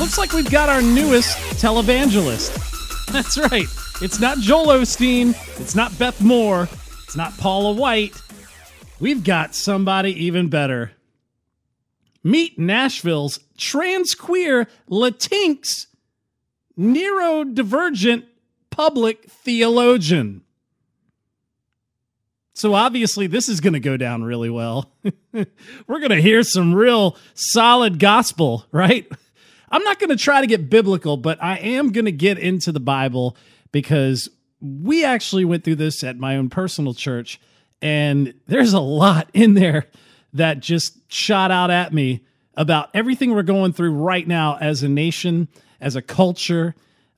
Looks 0.00 0.16
like 0.16 0.32
we've 0.32 0.50
got 0.50 0.70
our 0.70 0.80
newest 0.80 1.36
televangelist. 1.62 3.06
That's 3.12 3.36
right. 3.36 3.66
It's 4.00 4.18
not 4.18 4.38
Joel 4.38 4.68
Osteen. 4.68 5.34
It's 5.60 5.74
not 5.74 5.96
Beth 5.98 6.22
Moore. 6.22 6.70
It's 7.04 7.16
not 7.16 7.36
Paula 7.36 7.72
White. 7.72 8.14
We've 8.98 9.22
got 9.22 9.54
somebody 9.54 10.12
even 10.24 10.48
better. 10.48 10.92
Meet 12.24 12.58
Nashville's 12.58 13.40
trans 13.58 14.14
queer 14.14 14.68
Latinx 14.88 15.84
neurodivergent 16.78 18.24
public 18.70 19.24
theologian. 19.24 20.40
So 22.54 22.72
obviously, 22.72 23.26
this 23.26 23.50
is 23.50 23.60
going 23.60 23.74
to 23.74 23.80
go 23.80 23.98
down 23.98 24.22
really 24.22 24.50
well. 24.50 24.90
We're 25.32 25.44
going 25.86 26.08
to 26.08 26.22
hear 26.22 26.42
some 26.42 26.74
real 26.74 27.18
solid 27.34 27.98
gospel, 27.98 28.64
right? 28.72 29.06
I'm 29.70 29.84
not 29.84 29.98
going 29.98 30.10
to 30.10 30.16
try 30.16 30.40
to 30.40 30.46
get 30.46 30.68
biblical, 30.68 31.16
but 31.16 31.42
I 31.42 31.58
am 31.58 31.92
going 31.92 32.06
to 32.06 32.12
get 32.12 32.38
into 32.38 32.72
the 32.72 32.80
Bible 32.80 33.36
because 33.72 34.28
we 34.60 35.04
actually 35.04 35.44
went 35.44 35.64
through 35.64 35.76
this 35.76 36.02
at 36.04 36.18
my 36.18 36.36
own 36.36 36.50
personal 36.50 36.92
church, 36.92 37.40
and 37.80 38.34
there's 38.46 38.72
a 38.72 38.80
lot 38.80 39.30
in 39.32 39.54
there 39.54 39.86
that 40.32 40.60
just 40.60 40.98
shot 41.10 41.50
out 41.50 41.70
at 41.70 41.92
me 41.92 42.24
about 42.54 42.90
everything 42.94 43.32
we're 43.32 43.42
going 43.42 43.72
through 43.72 43.92
right 43.92 44.26
now 44.26 44.58
as 44.60 44.82
a 44.82 44.88
nation, 44.88 45.48
as 45.80 45.96
a 45.96 46.02
culture. 46.02 46.74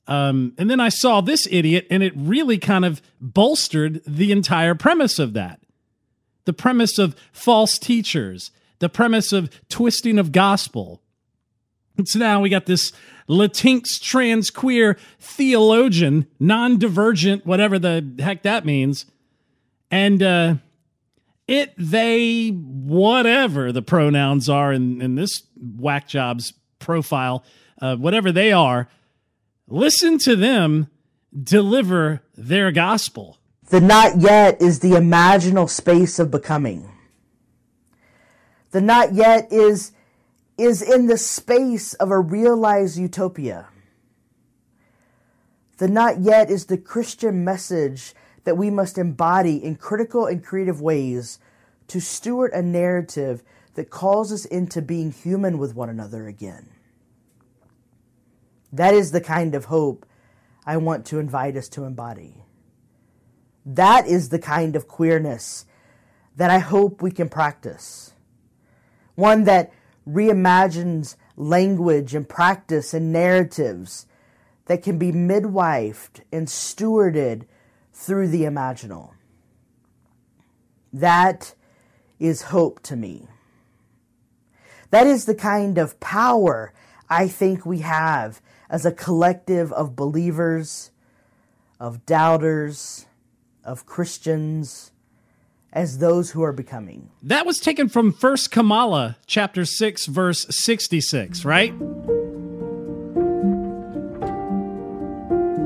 Um, 0.07 0.55
and 0.59 0.71
then 0.71 0.79
I 0.79 0.89
saw 0.89 1.21
this 1.21 1.49
idiot, 1.51 1.87
and 1.91 2.03
it 2.03 2.13
really 2.17 2.59
kind 2.59 2.85
of 2.85 3.03
bolstered 3.21 4.03
the 4.07 4.31
entire 4.31 4.75
premise 4.75 5.19
of 5.19 5.33
that. 5.33 5.61
The 6.45 6.53
premise 6.53 6.99
of 6.99 7.17
false 7.33 7.79
teachers, 7.79 8.51
the 8.79 8.89
premise 8.89 9.33
of 9.33 9.51
twisting 9.69 10.19
of 10.19 10.33
gospel. 10.33 11.02
So 12.05 12.19
now 12.19 12.41
we 12.41 12.49
got 12.49 12.67
this 12.67 12.93
Latinx 13.29 14.01
trans 14.01 14.51
queer 14.51 14.97
theologian, 15.21 16.27
non 16.41 16.79
divergent, 16.79 17.47
whatever 17.47 17.79
the 17.79 18.15
heck 18.19 18.43
that 18.43 18.65
means. 18.65 19.07
And 19.91 20.23
uh, 20.23 20.55
it, 21.47 21.75
they, 21.77 22.49
whatever 22.49 23.73
the 23.73 23.83
pronouns 23.83 24.49
are 24.49 24.73
in, 24.73 25.03
in 25.03 25.15
this 25.17 25.43
whack 25.57 26.09
job's 26.09 26.55
profile, 26.79 27.45
uh, 27.81 27.97
whatever 27.97 28.33
they 28.33 28.53
are, 28.53 28.89
listen 29.69 30.19
to 30.19 30.35
them 30.35 30.89
deliver 31.43 32.23
their 32.37 32.73
gospel. 32.73 33.39
The 33.69 33.81
not 33.81 34.19
yet 34.19 34.61
is 34.61 34.81
the 34.81 34.91
imaginal 34.91 35.69
space 35.69 36.19
of 36.19 36.31
becoming. 36.31 36.91
The 38.71 38.81
not 38.81 39.15
yet 39.15 39.53
is 39.53 39.93
is 40.59 40.83
in 40.83 41.07
the 41.07 41.19
space 41.19 41.95
of 41.95 42.11
a 42.11 42.21
realized 42.21 42.99
utopia. 42.99 43.69
The 45.79 45.89
not 45.89 46.21
yet 46.21 46.51
is 46.51 46.67
the 46.67 46.79
Christian 46.79 47.45
message 47.45 48.15
that 48.45 48.57
we 48.57 48.71
must 48.71 48.99
embody 48.99 49.57
in 49.57 49.77
critical 49.77 50.27
and 50.27 50.45
creative 50.45 50.81
ways 50.81 51.39
to 51.89 52.01
steward 52.01 52.53
a 52.53 52.63
narrative 52.63 53.43
that 53.75 53.91
calls 53.91 54.33
us 54.33 54.45
into 54.45 54.83
being 54.83 55.11
human 55.11 55.59
with 55.59 55.75
one 55.75 55.89
another 55.89 56.29
again. 56.29 56.69
That 58.73 58.95
is 58.95 59.13
the 59.13 59.21
kind 59.21 59.55
of 59.55 59.67
hope 59.67 60.07
I 60.65 60.77
want 60.77 61.07
to 61.07 61.19
invite 61.19 61.57
us 61.57 61.69
to 61.71 61.85
embody. 61.85 62.45
That 63.65 64.07
is 64.07 64.29
the 64.29 64.39
kind 64.39 64.77
of 64.77 64.89
queerness 64.89 65.67
that 66.37 66.51
I 66.51 66.59
hope 66.59 67.03
we 67.03 67.11
can 67.11 67.29
practice. 67.29 68.15
One 69.15 69.45
that 69.45 69.73
reimagines 70.09 71.17
language 71.37 72.15
and 72.15 72.29
practice 72.29 72.95
and 72.95 73.13
narratives 73.13 74.07
that 74.67 74.83
can 74.83 74.99
be 74.99 75.13
midwifed 75.13 76.21
and 76.33 76.47
stewarded 76.47 77.45
through 77.93 78.29
the 78.29 78.43
imaginal. 78.43 79.11
That 80.93 81.55
is 82.19 82.43
hope 82.43 82.81
to 82.85 82.97
me. 82.97 83.27
That 84.91 85.07
is 85.07 85.25
the 85.25 85.35
kind 85.35 85.79
of 85.79 85.99
power 86.01 86.73
I 87.09 87.29
think 87.29 87.67
we 87.67 87.79
have 87.79 88.41
as 88.69 88.87
a 88.87 88.93
collective 88.93 89.73
of 89.73 89.97
believers, 89.97 90.91
of 91.81 92.07
doubters, 92.07 93.07
of 93.65 93.87
Christians, 93.87 94.92
as 95.73 95.99
those 95.99 96.31
who 96.31 96.43
are 96.43 96.53
becoming. 96.53 97.09
That 97.23 97.47
was 97.47 97.59
taken 97.59 97.89
from 97.89 98.13
First 98.13 98.51
Kamala, 98.51 99.17
chapter 99.27 99.65
6, 99.65 100.07
verse 100.07 100.47
66, 100.51 101.45
right? 101.45 101.73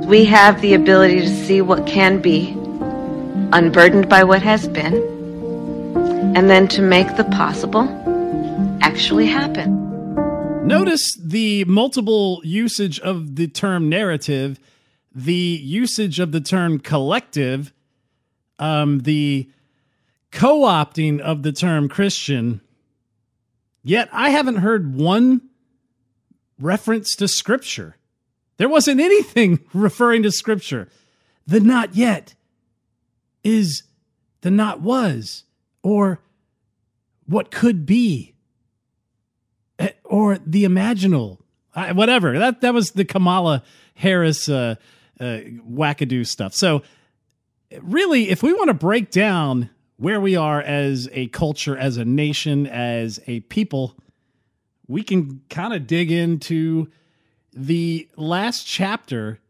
We 0.06 0.25
have 0.27 0.61
the 0.61 0.75
ability 0.75 1.21
to 1.21 1.28
see 1.28 1.61
what 1.61 1.87
can 1.87 2.21
be, 2.21 2.50
unburdened 3.53 4.09
by 4.09 4.22
what 4.22 4.43
has 4.43 4.69
been, 4.69 4.95
and 6.37 6.49
then 6.49 6.69
to 6.69 6.83
make 6.83 7.16
the 7.16 7.25
possible 7.25 7.89
actually 8.81 9.27
happen. 9.27 9.84
Notice 10.65 11.16
the 11.21 11.65
multiple 11.65 12.41
usage 12.45 13.00
of 13.00 13.34
the 13.37 13.49
term 13.49 13.89
narrative, 13.89 14.61
the 15.12 15.34
usage 15.34 16.21
of 16.21 16.31
the 16.31 16.41
term 16.41 16.78
collective, 16.78 17.72
um, 18.59 19.00
the 19.00 19.50
co 20.37 20.61
opting 20.61 21.19
of 21.19 21.43
the 21.43 21.51
term 21.51 21.89
Christian, 21.89 22.61
yet 23.83 24.09
I 24.13 24.31
haven't 24.31 24.57
heard 24.57 24.95
one 24.95 25.41
reference 26.61 27.17
to 27.17 27.27
Scripture. 27.27 27.97
There 28.59 28.69
wasn't 28.69 29.01
anything 29.01 29.61
referring 29.73 30.23
to 30.25 30.31
Scripture. 30.31 30.89
The 31.47 31.61
not 31.61 31.95
yet 31.97 32.35
is 33.43 33.85
the 34.43 34.51
not 34.51 34.81
was, 34.83 35.45
or 35.83 36.21
what 37.25 37.51
could 37.51 37.87
be, 37.87 38.35
eh, 39.79 39.91
or 40.05 40.39
the 40.45 40.65
imaginal, 40.65 41.39
whatever. 41.95 42.39
That 42.39 42.61
that 42.61 42.75
was 42.75 42.91
the 42.91 43.05
Kamala 43.07 43.63
Harris 43.95 44.49
uh, 44.51 44.75
uh, 45.19 45.25
wackadoo 45.25 46.27
stuff. 46.27 46.53
So, 46.53 46.83
really, 47.81 48.29
if 48.29 48.43
we 48.43 48.53
want 48.53 48.69
to 48.69 48.75
break 48.75 49.11
down 49.11 49.71
where 49.97 50.21
we 50.21 50.37
are 50.37 50.61
as 50.61 51.09
a 51.12 51.29
culture, 51.29 51.77
as 51.77 51.97
a 51.97 52.05
nation, 52.05 52.67
as 52.67 53.21
a 53.27 53.41
people, 53.41 53.97
we 54.87 55.03
can 55.03 55.43
kind 55.49 55.73
of 55.73 55.87
dig 55.87 56.11
into 56.11 56.89
the 57.53 58.09
last 58.17 58.67
chapter 58.67 59.41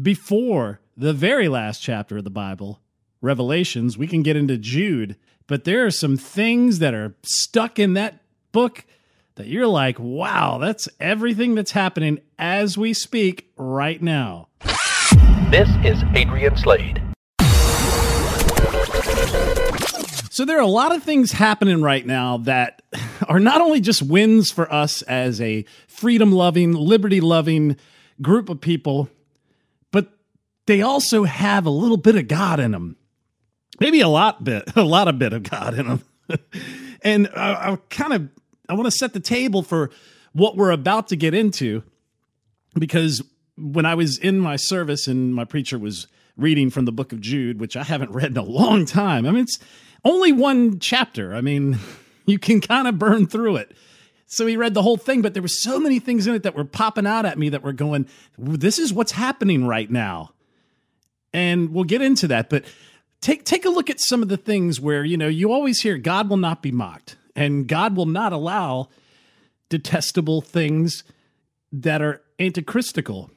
before 0.00 0.80
the 0.96 1.12
very 1.12 1.48
last 1.48 1.80
chapter 1.80 2.18
of 2.18 2.24
the 2.24 2.30
Bible, 2.30 2.80
Revelations. 3.20 3.96
We 3.96 4.06
can 4.06 4.22
get 4.22 4.36
into 4.36 4.58
Jude, 4.58 5.16
but 5.46 5.64
there 5.64 5.86
are 5.86 5.90
some 5.90 6.16
things 6.16 6.80
that 6.80 6.94
are 6.94 7.14
stuck 7.22 7.78
in 7.78 7.94
that 7.94 8.20
book 8.52 8.84
that 9.36 9.46
you're 9.46 9.66
like, 9.66 9.98
wow, 9.98 10.58
that's 10.58 10.88
everything 10.98 11.54
that's 11.54 11.72
happening 11.72 12.20
as 12.38 12.76
we 12.76 12.92
speak 12.92 13.50
right 13.56 14.02
now. 14.02 14.48
This 15.50 15.68
is 15.84 16.02
Adrian 16.14 16.56
Slade. 16.56 17.05
So 20.36 20.44
there 20.44 20.58
are 20.58 20.60
a 20.60 20.66
lot 20.66 20.94
of 20.94 21.02
things 21.02 21.32
happening 21.32 21.80
right 21.80 22.04
now 22.04 22.36
that 22.36 22.82
are 23.26 23.40
not 23.40 23.62
only 23.62 23.80
just 23.80 24.02
wins 24.02 24.50
for 24.50 24.70
us 24.70 25.00
as 25.00 25.40
a 25.40 25.64
freedom 25.88 26.30
loving, 26.30 26.72
liberty 26.74 27.22
loving 27.22 27.78
group 28.20 28.50
of 28.50 28.60
people, 28.60 29.08
but 29.92 30.12
they 30.66 30.82
also 30.82 31.24
have 31.24 31.64
a 31.64 31.70
little 31.70 31.96
bit 31.96 32.16
of 32.16 32.28
God 32.28 32.60
in 32.60 32.72
them. 32.72 32.96
Maybe 33.80 34.02
a 34.02 34.08
lot 34.08 34.44
bit, 34.44 34.64
a 34.76 34.84
lot 34.84 35.08
of 35.08 35.18
bit 35.18 35.32
of 35.32 35.42
God 35.42 35.72
in 35.72 35.88
them. 35.88 36.04
and 37.00 37.30
I, 37.34 37.72
I 37.72 37.76
kind 37.88 38.12
of 38.12 38.28
I 38.68 38.74
want 38.74 38.84
to 38.84 38.90
set 38.90 39.14
the 39.14 39.20
table 39.20 39.62
for 39.62 39.90
what 40.34 40.54
we're 40.54 40.70
about 40.70 41.08
to 41.08 41.16
get 41.16 41.32
into 41.32 41.82
because 42.78 43.22
when 43.56 43.86
I 43.86 43.94
was 43.94 44.18
in 44.18 44.38
my 44.38 44.56
service 44.56 45.06
and 45.06 45.34
my 45.34 45.46
preacher 45.46 45.78
was 45.78 46.08
reading 46.36 46.68
from 46.68 46.84
the 46.84 46.92
book 46.92 47.14
of 47.14 47.22
Jude, 47.22 47.58
which 47.58 47.74
I 47.74 47.84
haven't 47.84 48.10
read 48.10 48.32
in 48.32 48.36
a 48.36 48.42
long 48.42 48.84
time. 48.84 49.24
I 49.24 49.30
mean, 49.30 49.44
it's 49.44 49.58
only 50.04 50.32
one 50.32 50.78
chapter. 50.78 51.34
I 51.34 51.40
mean, 51.40 51.78
you 52.26 52.38
can 52.38 52.60
kind 52.60 52.88
of 52.88 52.98
burn 52.98 53.26
through 53.26 53.56
it. 53.56 53.72
So 54.26 54.44
he 54.46 54.56
read 54.56 54.74
the 54.74 54.82
whole 54.82 54.96
thing, 54.96 55.22
but 55.22 55.34
there 55.34 55.42
were 55.42 55.48
so 55.48 55.78
many 55.78 56.00
things 56.00 56.26
in 56.26 56.34
it 56.34 56.42
that 56.42 56.56
were 56.56 56.64
popping 56.64 57.06
out 57.06 57.26
at 57.26 57.38
me 57.38 57.48
that 57.50 57.62
were 57.62 57.72
going, 57.72 58.08
this 58.36 58.78
is 58.78 58.92
what's 58.92 59.12
happening 59.12 59.66
right 59.66 59.90
now. 59.90 60.32
And 61.32 61.72
we'll 61.72 61.84
get 61.84 62.02
into 62.02 62.26
that, 62.28 62.50
but 62.50 62.64
take 63.20 63.44
take 63.44 63.64
a 63.64 63.68
look 63.68 63.90
at 63.90 64.00
some 64.00 64.22
of 64.22 64.28
the 64.28 64.36
things 64.36 64.80
where, 64.80 65.04
you 65.04 65.16
know, 65.16 65.28
you 65.28 65.52
always 65.52 65.82
hear 65.82 65.96
God 65.98 66.28
will 66.28 66.36
not 66.38 66.62
be 66.62 66.72
mocked 66.72 67.16
and 67.36 67.68
God 67.68 67.96
will 67.96 68.06
not 68.06 68.32
allow 68.32 68.88
detestable 69.68 70.40
things 70.40 71.04
that 71.72 72.00
are 72.00 72.22
antichristical 72.38 73.30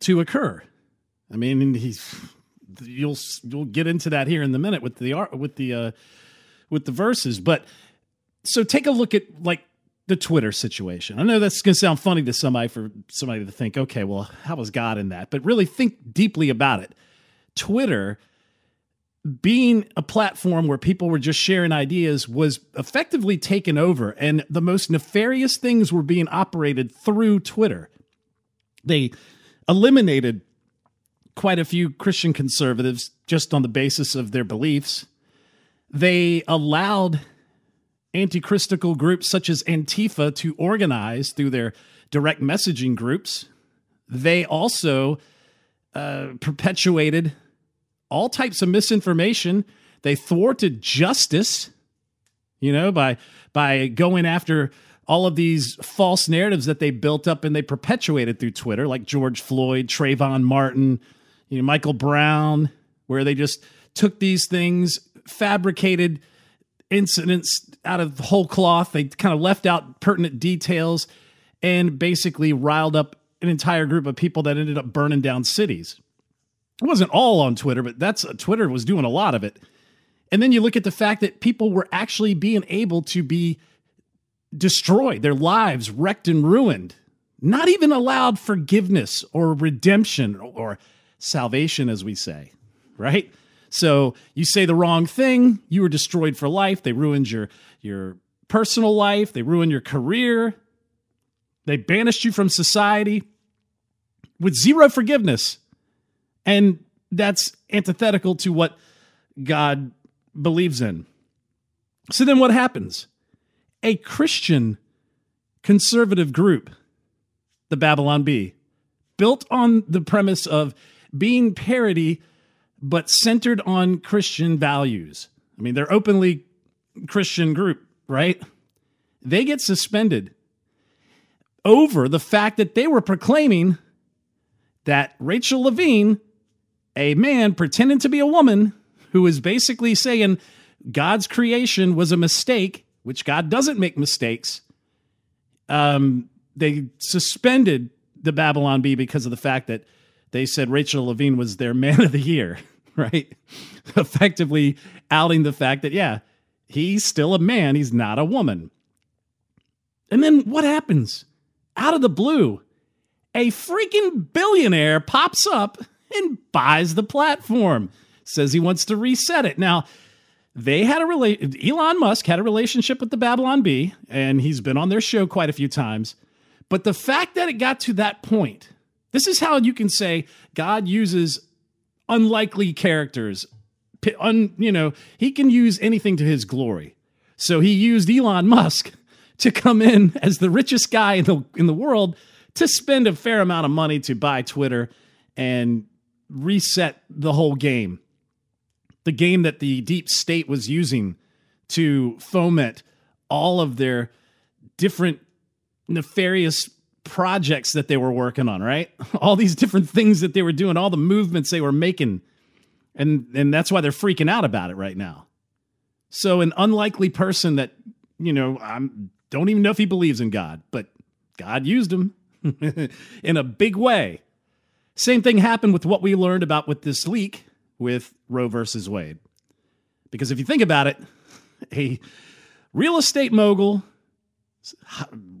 to 0.00 0.20
occur. 0.20 0.62
I 1.32 1.36
mean, 1.36 1.74
he's 1.74 2.14
you'll 2.82 3.18
you'll 3.42 3.64
get 3.64 3.86
into 3.86 4.10
that 4.10 4.28
here 4.28 4.42
in 4.42 4.52
the 4.52 4.58
minute 4.58 4.82
with 4.82 4.96
the 4.96 5.14
with 5.32 5.56
the 5.56 5.74
uh, 5.74 5.90
with 6.70 6.84
the 6.84 6.92
verses, 6.92 7.40
but 7.40 7.64
so 8.44 8.64
take 8.64 8.86
a 8.86 8.90
look 8.90 9.14
at 9.14 9.42
like 9.42 9.64
the 10.06 10.16
Twitter 10.16 10.52
situation. 10.52 11.18
I 11.18 11.24
know 11.24 11.38
that's 11.38 11.62
going 11.62 11.74
to 11.74 11.78
sound 11.78 12.00
funny 12.00 12.22
to 12.22 12.32
somebody 12.32 12.68
for 12.68 12.90
somebody 13.10 13.44
to 13.44 13.50
think, 13.50 13.76
okay, 13.76 14.04
well, 14.04 14.30
how 14.44 14.56
was 14.56 14.70
God 14.70 14.98
in 14.98 15.08
that? 15.08 15.30
But 15.30 15.44
really 15.44 15.64
think 15.64 16.12
deeply 16.12 16.48
about 16.48 16.80
it. 16.80 16.94
Twitter 17.56 18.18
being 19.42 19.84
a 19.96 20.02
platform 20.02 20.68
where 20.68 20.78
people 20.78 21.10
were 21.10 21.18
just 21.18 21.40
sharing 21.40 21.72
ideas 21.72 22.28
was 22.28 22.60
effectively 22.76 23.36
taken 23.36 23.76
over 23.76 24.10
and 24.12 24.44
the 24.48 24.60
most 24.60 24.88
nefarious 24.88 25.56
things 25.56 25.92
were 25.92 26.02
being 26.02 26.28
operated 26.28 26.94
through 26.94 27.40
Twitter. 27.40 27.90
They 28.84 29.10
eliminated 29.68 30.42
quite 31.36 31.58
a 31.60 31.64
few 31.64 31.90
Christian 31.90 32.32
conservatives 32.32 33.12
just 33.26 33.54
on 33.54 33.62
the 33.62 33.68
basis 33.68 34.16
of 34.16 34.32
their 34.32 34.42
beliefs. 34.42 35.06
They 35.90 36.42
allowed 36.48 37.20
anti-christical 38.14 38.94
groups 38.94 39.30
such 39.30 39.48
as 39.48 39.62
Antifa 39.64 40.34
to 40.36 40.54
organize 40.58 41.32
through 41.32 41.50
their 41.50 41.72
direct 42.10 42.40
messaging 42.40 42.96
groups. 42.96 43.46
They 44.08 44.44
also 44.44 45.18
uh, 45.94 46.28
perpetuated 46.40 47.32
all 48.08 48.28
types 48.28 48.62
of 48.62 48.68
misinformation. 48.68 49.64
They 50.02 50.14
thwarted 50.14 50.80
justice, 50.80 51.70
you 52.60 52.72
know, 52.72 52.90
by 52.90 53.18
by 53.52 53.88
going 53.88 54.24
after 54.26 54.70
all 55.08 55.26
of 55.26 55.36
these 55.36 55.74
false 55.82 56.28
narratives 56.28 56.66
that 56.66 56.80
they 56.80 56.90
built 56.90 57.28
up 57.28 57.44
and 57.44 57.54
they 57.54 57.62
perpetuated 57.62 58.38
through 58.38 58.50
Twitter, 58.50 58.86
like 58.86 59.04
George 59.04 59.40
Floyd, 59.40 59.86
Trayvon 59.86 60.42
Martin, 60.42 61.00
you 61.48 61.58
know, 61.58 61.64
Michael 61.64 61.92
Brown, 61.92 62.70
where 63.06 63.24
they 63.24 63.34
just 63.34 63.64
took 63.94 64.20
these 64.20 64.46
things, 64.46 64.98
fabricated 65.28 66.20
incidents 66.90 67.68
out 67.84 68.00
of 68.00 68.18
whole 68.18 68.46
cloth. 68.46 68.92
They 68.92 69.04
kind 69.04 69.34
of 69.34 69.40
left 69.40 69.66
out 69.66 70.00
pertinent 70.00 70.38
details 70.38 71.06
and 71.62 71.98
basically 71.98 72.52
riled 72.52 72.96
up 72.96 73.16
an 73.42 73.48
entire 73.48 73.86
group 73.86 74.06
of 74.06 74.16
people 74.16 74.42
that 74.44 74.56
ended 74.56 74.78
up 74.78 74.92
burning 74.92 75.20
down 75.20 75.44
cities. 75.44 76.00
It 76.82 76.86
wasn't 76.86 77.10
all 77.10 77.40
on 77.40 77.54
Twitter, 77.54 77.82
but 77.82 77.98
that's 77.98 78.24
Twitter 78.36 78.68
was 78.68 78.84
doing 78.84 79.04
a 79.04 79.10
lot 79.10 79.34
of 79.34 79.42
it. 79.42 79.58
And 80.30 80.42
then 80.42 80.52
you 80.52 80.60
look 80.60 80.76
at 80.76 80.84
the 80.84 80.90
fact 80.90 81.20
that 81.20 81.40
people 81.40 81.72
were 81.72 81.88
actually 81.92 82.34
being 82.34 82.64
able 82.68 83.02
to 83.02 83.22
be 83.22 83.58
destroyed, 84.56 85.22
their 85.22 85.34
lives 85.34 85.90
wrecked 85.90 86.28
and 86.28 86.44
ruined, 86.44 86.94
not 87.40 87.68
even 87.68 87.92
allowed 87.92 88.38
forgiveness 88.38 89.24
or 89.32 89.54
redemption 89.54 90.36
or 90.36 90.78
salvation, 91.18 91.88
as 91.88 92.04
we 92.04 92.14
say, 92.14 92.52
right? 92.96 93.32
So 93.70 94.14
you 94.34 94.44
say 94.44 94.64
the 94.64 94.74
wrong 94.74 95.06
thing, 95.06 95.60
you 95.68 95.82
were 95.82 95.88
destroyed 95.88 96.36
for 96.36 96.48
life. 96.48 96.82
They 96.82 96.92
ruined 96.92 97.30
your 97.30 97.48
your 97.80 98.16
personal 98.48 98.94
life, 98.94 99.32
they 99.32 99.42
ruined 99.42 99.72
your 99.72 99.80
career, 99.80 100.54
they 101.66 101.76
banished 101.76 102.24
you 102.24 102.32
from 102.32 102.48
society 102.48 103.24
with 104.40 104.54
zero 104.54 104.88
forgiveness. 104.88 105.58
And 106.44 106.84
that's 107.10 107.52
antithetical 107.72 108.36
to 108.36 108.52
what 108.52 108.76
God 109.42 109.90
believes 110.40 110.80
in. 110.80 111.06
So 112.10 112.24
then 112.24 112.38
what 112.38 112.52
happens? 112.52 113.08
A 113.82 113.96
Christian 113.96 114.78
conservative 115.62 116.32
group, 116.32 116.70
the 117.68 117.76
Babylon 117.76 118.22
Bee, 118.22 118.54
built 119.16 119.44
on 119.50 119.82
the 119.88 120.00
premise 120.00 120.46
of 120.46 120.74
being 121.18 121.54
parody 121.54 122.20
but 122.80 123.08
centered 123.08 123.60
on 123.66 123.98
Christian 123.98 124.58
values. 124.58 125.28
I 125.58 125.62
mean, 125.62 125.74
they're 125.74 125.92
openly 125.92 126.44
Christian 127.08 127.54
group, 127.54 127.84
right? 128.06 128.40
They 129.22 129.44
get 129.44 129.60
suspended 129.60 130.34
over 131.64 132.08
the 132.08 132.20
fact 132.20 132.58
that 132.58 132.74
they 132.74 132.86
were 132.86 133.00
proclaiming 133.00 133.78
that 134.84 135.14
Rachel 135.18 135.62
Levine 135.62 136.20
a 136.96 137.14
man 137.14 137.54
pretending 137.54 137.98
to 138.00 138.08
be 138.08 138.18
a 138.18 138.26
woman 138.26 138.72
who 139.12 139.26
is 139.26 139.38
basically 139.40 139.94
saying 139.94 140.38
God's 140.90 141.26
creation 141.26 141.94
was 141.94 142.10
a 142.10 142.16
mistake, 142.16 142.86
which 143.02 143.24
God 143.24 143.50
doesn't 143.50 143.78
make 143.78 143.98
mistakes. 143.98 144.62
Um, 145.68 146.30
they 146.56 146.86
suspended 146.98 147.90
the 148.20 148.32
Babylon 148.32 148.80
Bee 148.80 148.94
because 148.94 149.26
of 149.26 149.30
the 149.30 149.36
fact 149.36 149.66
that 149.66 149.84
they 150.30 150.46
said 150.46 150.70
Rachel 150.70 151.06
Levine 151.06 151.36
was 151.36 151.56
their 151.56 151.74
man 151.74 152.00
of 152.00 152.12
the 152.12 152.20
year, 152.20 152.58
right? 152.96 153.32
Effectively 153.96 154.76
outing 155.10 155.42
the 155.42 155.52
fact 155.52 155.82
that, 155.82 155.92
yeah, 155.92 156.20
he's 156.68 157.04
still 157.04 157.34
a 157.34 157.38
man, 157.38 157.76
he's 157.76 157.92
not 157.92 158.18
a 158.18 158.24
woman. 158.24 158.70
And 160.10 160.22
then 160.22 160.42
what 160.42 160.64
happens? 160.64 161.24
Out 161.76 161.94
of 161.94 162.00
the 162.00 162.08
blue, 162.08 162.62
a 163.34 163.48
freaking 163.48 164.32
billionaire 164.32 165.00
pops 165.00 165.46
up 165.46 165.78
and 166.14 166.38
buys 166.52 166.94
the 166.94 167.02
platform. 167.02 167.90
Says 168.24 168.52
he 168.52 168.60
wants 168.60 168.84
to 168.86 168.96
reset 168.96 169.44
it. 169.44 169.58
Now, 169.58 169.84
they 170.54 170.84
had 170.84 171.02
a 171.02 171.06
relation. 171.06 171.52
Elon 171.62 172.00
Musk 172.00 172.26
had 172.26 172.38
a 172.38 172.42
relationship 172.42 172.98
with 172.98 173.10
the 173.10 173.16
Babylon 173.16 173.62
Bee, 173.62 173.94
and 174.08 174.40
he's 174.40 174.60
been 174.60 174.78
on 174.78 174.88
their 174.88 175.02
show 175.02 175.26
quite 175.26 175.50
a 175.50 175.52
few 175.52 175.68
times. 175.68 176.16
But 176.68 176.84
the 176.84 176.94
fact 176.94 177.34
that 177.34 177.48
it 177.48 177.54
got 177.54 177.78
to 177.80 177.92
that 177.94 178.22
point, 178.22 178.70
this 179.16 179.26
is 179.26 179.40
how 179.40 179.56
you 179.56 179.72
can 179.72 179.88
say 179.88 180.26
God 180.54 180.86
uses 180.86 181.40
unlikely 182.06 182.74
characters. 182.74 183.46
Un, 184.20 184.52
you 184.58 184.70
know, 184.70 184.92
he 185.16 185.32
can 185.32 185.48
use 185.48 185.78
anything 185.80 186.18
to 186.18 186.24
his 186.24 186.44
glory. 186.44 186.96
So 187.36 187.60
he 187.60 187.72
used 187.72 188.10
Elon 188.10 188.46
Musk 188.46 188.92
to 189.38 189.50
come 189.50 189.80
in 189.80 190.12
as 190.20 190.36
the 190.36 190.50
richest 190.50 190.90
guy 190.90 191.14
in 191.14 191.24
the 191.24 191.42
in 191.56 191.64
the 191.64 191.72
world 191.72 192.14
to 192.56 192.68
spend 192.68 193.06
a 193.06 193.14
fair 193.14 193.40
amount 193.40 193.64
of 193.64 193.70
money 193.70 194.00
to 194.00 194.14
buy 194.14 194.42
Twitter 194.42 194.90
and 195.34 195.86
reset 196.28 197.02
the 197.08 197.32
whole 197.32 197.54
game. 197.54 198.00
The 199.04 199.12
game 199.12 199.44
that 199.44 199.60
the 199.60 199.80
deep 199.80 200.10
state 200.10 200.46
was 200.46 200.68
using 200.68 201.16
to 201.68 202.18
foment 202.18 202.82
all 203.30 203.62
of 203.62 203.78
their 203.78 204.10
different 204.76 205.20
nefarious 205.88 206.68
projects 207.08 207.72
that 207.72 207.88
they 207.88 207.96
were 207.96 208.12
working 208.12 208.48
on, 208.48 208.62
right? 208.62 208.90
All 209.20 209.36
these 209.36 209.54
different 209.54 209.88
things 209.88 210.20
that 210.20 210.34
they 210.34 210.42
were 210.42 210.52
doing, 210.52 210.76
all 210.76 210.90
the 210.90 210.96
movements 210.96 211.50
they 211.50 211.60
were 211.60 211.72
making. 211.72 212.20
And 212.94 213.26
and 213.34 213.52
that's 213.52 213.70
why 213.70 213.80
they're 213.80 213.90
freaking 213.90 214.30
out 214.30 214.44
about 214.44 214.70
it 214.70 214.76
right 214.76 214.96
now. 214.96 215.26
So 216.10 216.40
an 216.40 216.52
unlikely 216.56 217.10
person 217.10 217.56
that, 217.56 217.72
you 218.18 218.32
know, 218.32 218.58
I'm 218.60 219.10
don't 219.30 219.48
even 219.48 219.62
know 219.62 219.70
if 219.70 219.78
he 219.78 219.84
believes 219.84 220.20
in 220.20 220.30
God, 220.30 220.62
but 220.70 220.86
God 221.36 221.66
used 221.66 221.92
him 221.92 222.14
in 223.22 223.36
a 223.36 223.44
big 223.44 223.76
way 223.76 224.22
same 224.96 225.20
thing 225.20 225.38
happened 225.38 225.74
with 225.74 225.84
what 225.84 226.00
we 226.00 226.14
learned 226.14 226.42
about 226.42 226.66
with 226.66 226.82
this 226.82 227.06
leak 227.06 227.44
with 227.78 228.14
Roe 228.30 228.48
versus 228.48 228.88
Wade. 228.88 229.18
Because 230.10 230.30
if 230.30 230.38
you 230.38 230.44
think 230.44 230.62
about 230.62 230.86
it, 230.86 230.96
a 231.74 232.00
real 232.72 232.96
estate 232.96 233.32
mogul, 233.32 233.84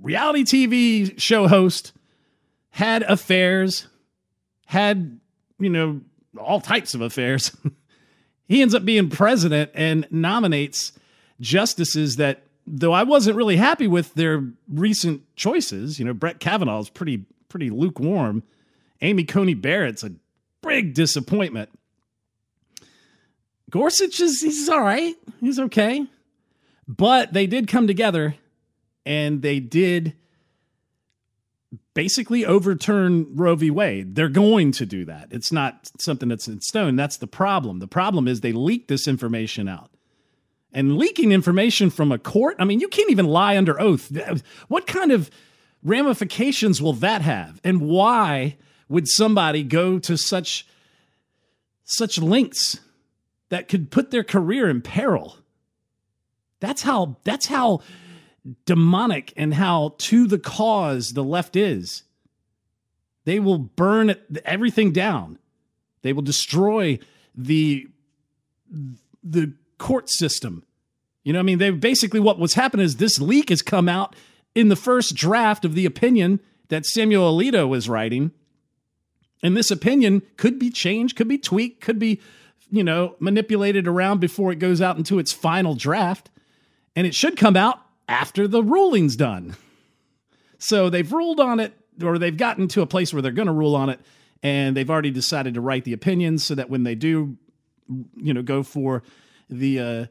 reality 0.02 0.44
TV 0.44 1.18
show 1.20 1.48
host, 1.48 1.92
had 2.70 3.02
affairs, 3.02 3.88
had, 4.66 5.18
you 5.58 5.70
know, 5.70 6.00
all 6.38 6.60
types 6.60 6.94
of 6.94 7.00
affairs. 7.00 7.56
he 8.48 8.62
ends 8.62 8.74
up 8.74 8.84
being 8.84 9.08
president 9.08 9.70
and 9.74 10.06
nominates 10.10 10.92
justices 11.40 12.16
that, 12.16 12.42
though 12.66 12.92
I 12.92 13.02
wasn't 13.02 13.36
really 13.36 13.56
happy 13.56 13.86
with 13.86 14.14
their 14.14 14.44
recent 14.68 15.22
choices, 15.36 15.98
you 15.98 16.04
know, 16.04 16.12
Brett 16.12 16.40
Kavanaugh 16.40 16.80
is 16.80 16.90
pretty, 16.90 17.24
pretty 17.48 17.70
lukewarm 17.70 18.42
Amy 19.00 19.24
Coney 19.24 19.54
Barrett's 19.54 20.02
a 20.02 20.12
big 20.62 20.94
disappointment. 20.94 21.70
Gorsuch 23.70 24.20
is 24.20 24.40
he's 24.40 24.68
all 24.68 24.80
right. 24.80 25.14
He's 25.40 25.58
okay. 25.58 26.06
But 26.88 27.32
they 27.32 27.46
did 27.46 27.68
come 27.68 27.86
together 27.86 28.36
and 29.06 29.40
they 29.40 29.60
did 29.60 30.14
basically 31.94 32.44
overturn 32.44 33.26
Roe 33.34 33.54
v. 33.54 33.70
Wade. 33.70 34.14
They're 34.16 34.28
going 34.28 34.72
to 34.72 34.84
do 34.84 35.06
that. 35.06 35.28
It's 35.30 35.50
not 35.50 35.88
something 35.98 36.28
that's 36.28 36.46
in 36.48 36.60
stone. 36.60 36.96
That's 36.96 37.16
the 37.16 37.26
problem. 37.26 37.78
The 37.78 37.86
problem 37.86 38.28
is 38.28 38.40
they 38.40 38.52
leaked 38.52 38.88
this 38.88 39.08
information 39.08 39.66
out. 39.68 39.90
and 40.72 40.98
leaking 40.98 41.32
information 41.32 41.88
from 41.88 42.12
a 42.12 42.18
court. 42.18 42.56
I 42.58 42.64
mean, 42.64 42.80
you 42.80 42.88
can't 42.88 43.10
even 43.10 43.26
lie 43.26 43.56
under 43.56 43.80
oath. 43.80 44.12
What 44.68 44.86
kind 44.86 45.10
of 45.10 45.30
ramifications 45.82 46.82
will 46.82 46.92
that 46.94 47.22
have? 47.22 47.60
And 47.64 47.80
why 47.80 48.56
would 48.88 49.08
somebody 49.08 49.62
go 49.62 49.98
to 50.00 50.18
such 50.18 50.66
such 51.84 52.18
lengths 52.18 52.80
that 53.48 53.68
could 53.68 53.90
put 53.90 54.10
their 54.10 54.24
career 54.24 54.68
in 54.68 54.82
peril? 54.82 55.38
That's 56.60 56.82
how 56.82 57.16
that's 57.24 57.46
how 57.46 57.80
demonic 58.64 59.32
and 59.36 59.54
how 59.54 59.94
to 59.98 60.26
the 60.26 60.38
cause 60.38 61.12
the 61.12 61.24
left 61.24 61.56
is. 61.56 62.02
They 63.24 63.40
will 63.40 63.58
burn 63.58 64.14
everything 64.44 64.92
down. 64.92 65.38
They 66.02 66.12
will 66.12 66.22
destroy 66.22 66.98
the 67.34 67.88
the 69.22 69.52
court 69.78 70.08
system. 70.08 70.64
You 71.24 71.32
know, 71.32 71.40
I 71.40 71.42
mean, 71.42 71.58
they 71.58 71.70
basically 71.70 72.20
what 72.20 72.38
was 72.38 72.54
happening 72.54 72.86
is 72.86 72.96
this 72.96 73.18
leak 73.18 73.48
has 73.48 73.62
come 73.62 73.88
out 73.88 74.14
in 74.54 74.68
the 74.68 74.76
first 74.76 75.14
draft 75.14 75.64
of 75.64 75.74
the 75.74 75.86
opinion 75.86 76.40
that 76.68 76.86
Samuel 76.86 77.36
Alito 77.36 77.68
was 77.68 77.88
writing. 77.88 78.30
And 79.42 79.56
this 79.56 79.70
opinion 79.70 80.22
could 80.36 80.58
be 80.58 80.70
changed, 80.70 81.16
could 81.16 81.28
be 81.28 81.38
tweaked, 81.38 81.80
could 81.80 81.98
be, 81.98 82.20
you 82.70 82.82
know, 82.82 83.16
manipulated 83.18 83.86
around 83.86 84.20
before 84.20 84.50
it 84.50 84.58
goes 84.58 84.80
out 84.80 84.96
into 84.96 85.18
its 85.18 85.32
final 85.32 85.74
draft. 85.74 86.30
And 86.94 87.06
it 87.06 87.14
should 87.14 87.36
come 87.36 87.56
out 87.56 87.80
after 88.08 88.46
the 88.46 88.62
ruling's 88.62 89.16
done. 89.16 89.56
So 90.58 90.90
they've 90.90 91.10
ruled 91.12 91.40
on 91.40 91.60
it, 91.60 91.74
or 92.02 92.18
they've 92.18 92.36
gotten 92.36 92.68
to 92.68 92.82
a 92.82 92.86
place 92.86 93.12
where 93.12 93.22
they're 93.22 93.32
going 93.32 93.46
to 93.46 93.52
rule 93.52 93.74
on 93.74 93.90
it, 93.90 94.00
and 94.42 94.76
they've 94.76 94.90
already 94.90 95.10
decided 95.10 95.54
to 95.54 95.60
write 95.60 95.84
the 95.84 95.92
opinions 95.92 96.44
so 96.44 96.54
that 96.54 96.70
when 96.70 96.84
they 96.84 96.94
do, 96.94 97.36
you 98.16 98.34
know, 98.34 98.42
go 98.42 98.62
for 98.62 99.02
the 99.48 99.78
uh, 99.80 100.06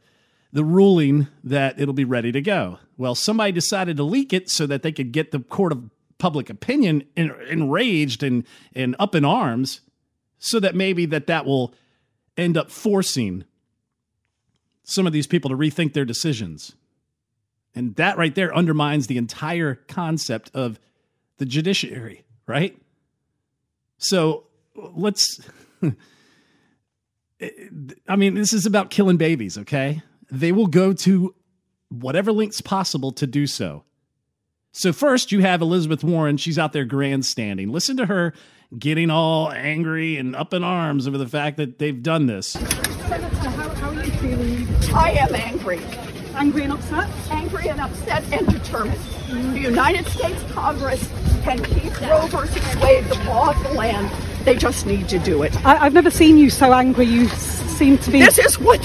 the 0.53 0.63
ruling 0.63 1.27
that 1.43 1.79
it'll 1.79 1.93
be 1.93 2.05
ready 2.05 2.31
to 2.31 2.41
go. 2.41 2.79
Well, 2.97 3.15
somebody 3.15 3.51
decided 3.51 3.97
to 3.97 4.03
leak 4.03 4.33
it 4.33 4.49
so 4.49 4.65
that 4.67 4.83
they 4.83 4.91
could 4.91 5.11
get 5.11 5.31
the 5.31 5.39
court 5.39 5.71
of 5.71 5.89
public 6.17 6.49
opinion 6.49 7.03
enraged 7.15 8.23
and 8.23 8.45
and 8.73 8.95
up 8.99 9.15
in 9.15 9.25
arms, 9.25 9.81
so 10.37 10.59
that 10.59 10.75
maybe 10.75 11.05
that 11.07 11.27
that 11.27 11.45
will 11.45 11.73
end 12.37 12.57
up 12.57 12.71
forcing 12.71 13.43
some 14.83 15.07
of 15.07 15.13
these 15.13 15.27
people 15.27 15.49
to 15.49 15.57
rethink 15.57 15.93
their 15.93 16.05
decisions. 16.05 16.75
And 17.75 17.95
that 17.97 18.17
right 18.17 18.33
there 18.33 18.55
undermines 18.55 19.07
the 19.07 19.17
entire 19.17 19.75
concept 19.75 20.49
of 20.53 20.79
the 21.37 21.45
judiciary, 21.45 22.23
right? 22.47 22.77
So 23.97 24.45
let's 24.75 25.41
I 28.07 28.15
mean, 28.15 28.35
this 28.35 28.53
is 28.53 28.65
about 28.65 28.89
killing 28.89 29.17
babies, 29.17 29.57
okay? 29.57 30.01
They 30.31 30.51
will 30.51 30.67
go 30.67 30.93
to 30.93 31.35
whatever 31.89 32.31
lengths 32.31 32.61
possible 32.61 33.11
to 33.13 33.27
do 33.27 33.45
so. 33.47 33.83
So, 34.71 34.91
first, 34.91 35.31
you 35.31 35.39
have 35.41 35.61
Elizabeth 35.61 36.03
Warren. 36.03 36.37
She's 36.37 36.59
out 36.59 36.73
there 36.73 36.83
grandstanding. 36.83 37.71
Listen 37.71 37.95
to 37.97 38.07
her 38.07 38.33
getting 38.77 39.09
all 39.09 39.51
angry 39.51 40.17
and 40.17 40.35
up 40.35 40.53
in 40.53 40.63
arms 40.63 41.07
over 41.07 41.17
the 41.17 41.27
fact 41.27 41.57
that 41.57 41.79
they've 41.79 42.01
done 42.01 42.25
this. 42.25 42.49
Senator, 42.49 43.27
how, 43.35 43.69
how 43.69 43.89
are 43.91 44.03
you 44.03 44.11
feeling? 44.11 44.67
I 44.93 45.11
am 45.11 45.33
angry. 45.33 45.79
Angry 46.35 46.63
and 46.63 46.73
upset? 46.73 47.09
Angry 47.31 47.69
and 47.69 47.79
upset 47.79 48.23
and 48.31 48.47
determined. 48.51 48.99
The 49.29 49.59
United 49.59 50.05
States 50.07 50.43
Congress 50.51 51.09
can 51.43 51.63
keep 51.63 51.99
Roe 52.01 52.27
versus 52.27 52.75
Wade 52.81 53.05
the 53.05 53.23
law 53.25 53.51
of 53.51 53.63
the 53.63 53.73
land 53.73 54.11
they 54.45 54.55
just 54.55 54.85
need 54.85 55.09
to 55.09 55.17
do 55.19 55.41
it. 55.41 55.53
I, 55.65 55.77
have 55.77 55.93
never 55.93 56.11
seen 56.11 56.37
you 56.37 56.51
so 56.51 56.71
angry. 56.71 57.05
You 57.05 57.27
seem 57.27 57.97
to 57.97 58.11
be. 58.11 58.19
This 58.19 58.37
is 58.37 58.59
what 58.59 58.79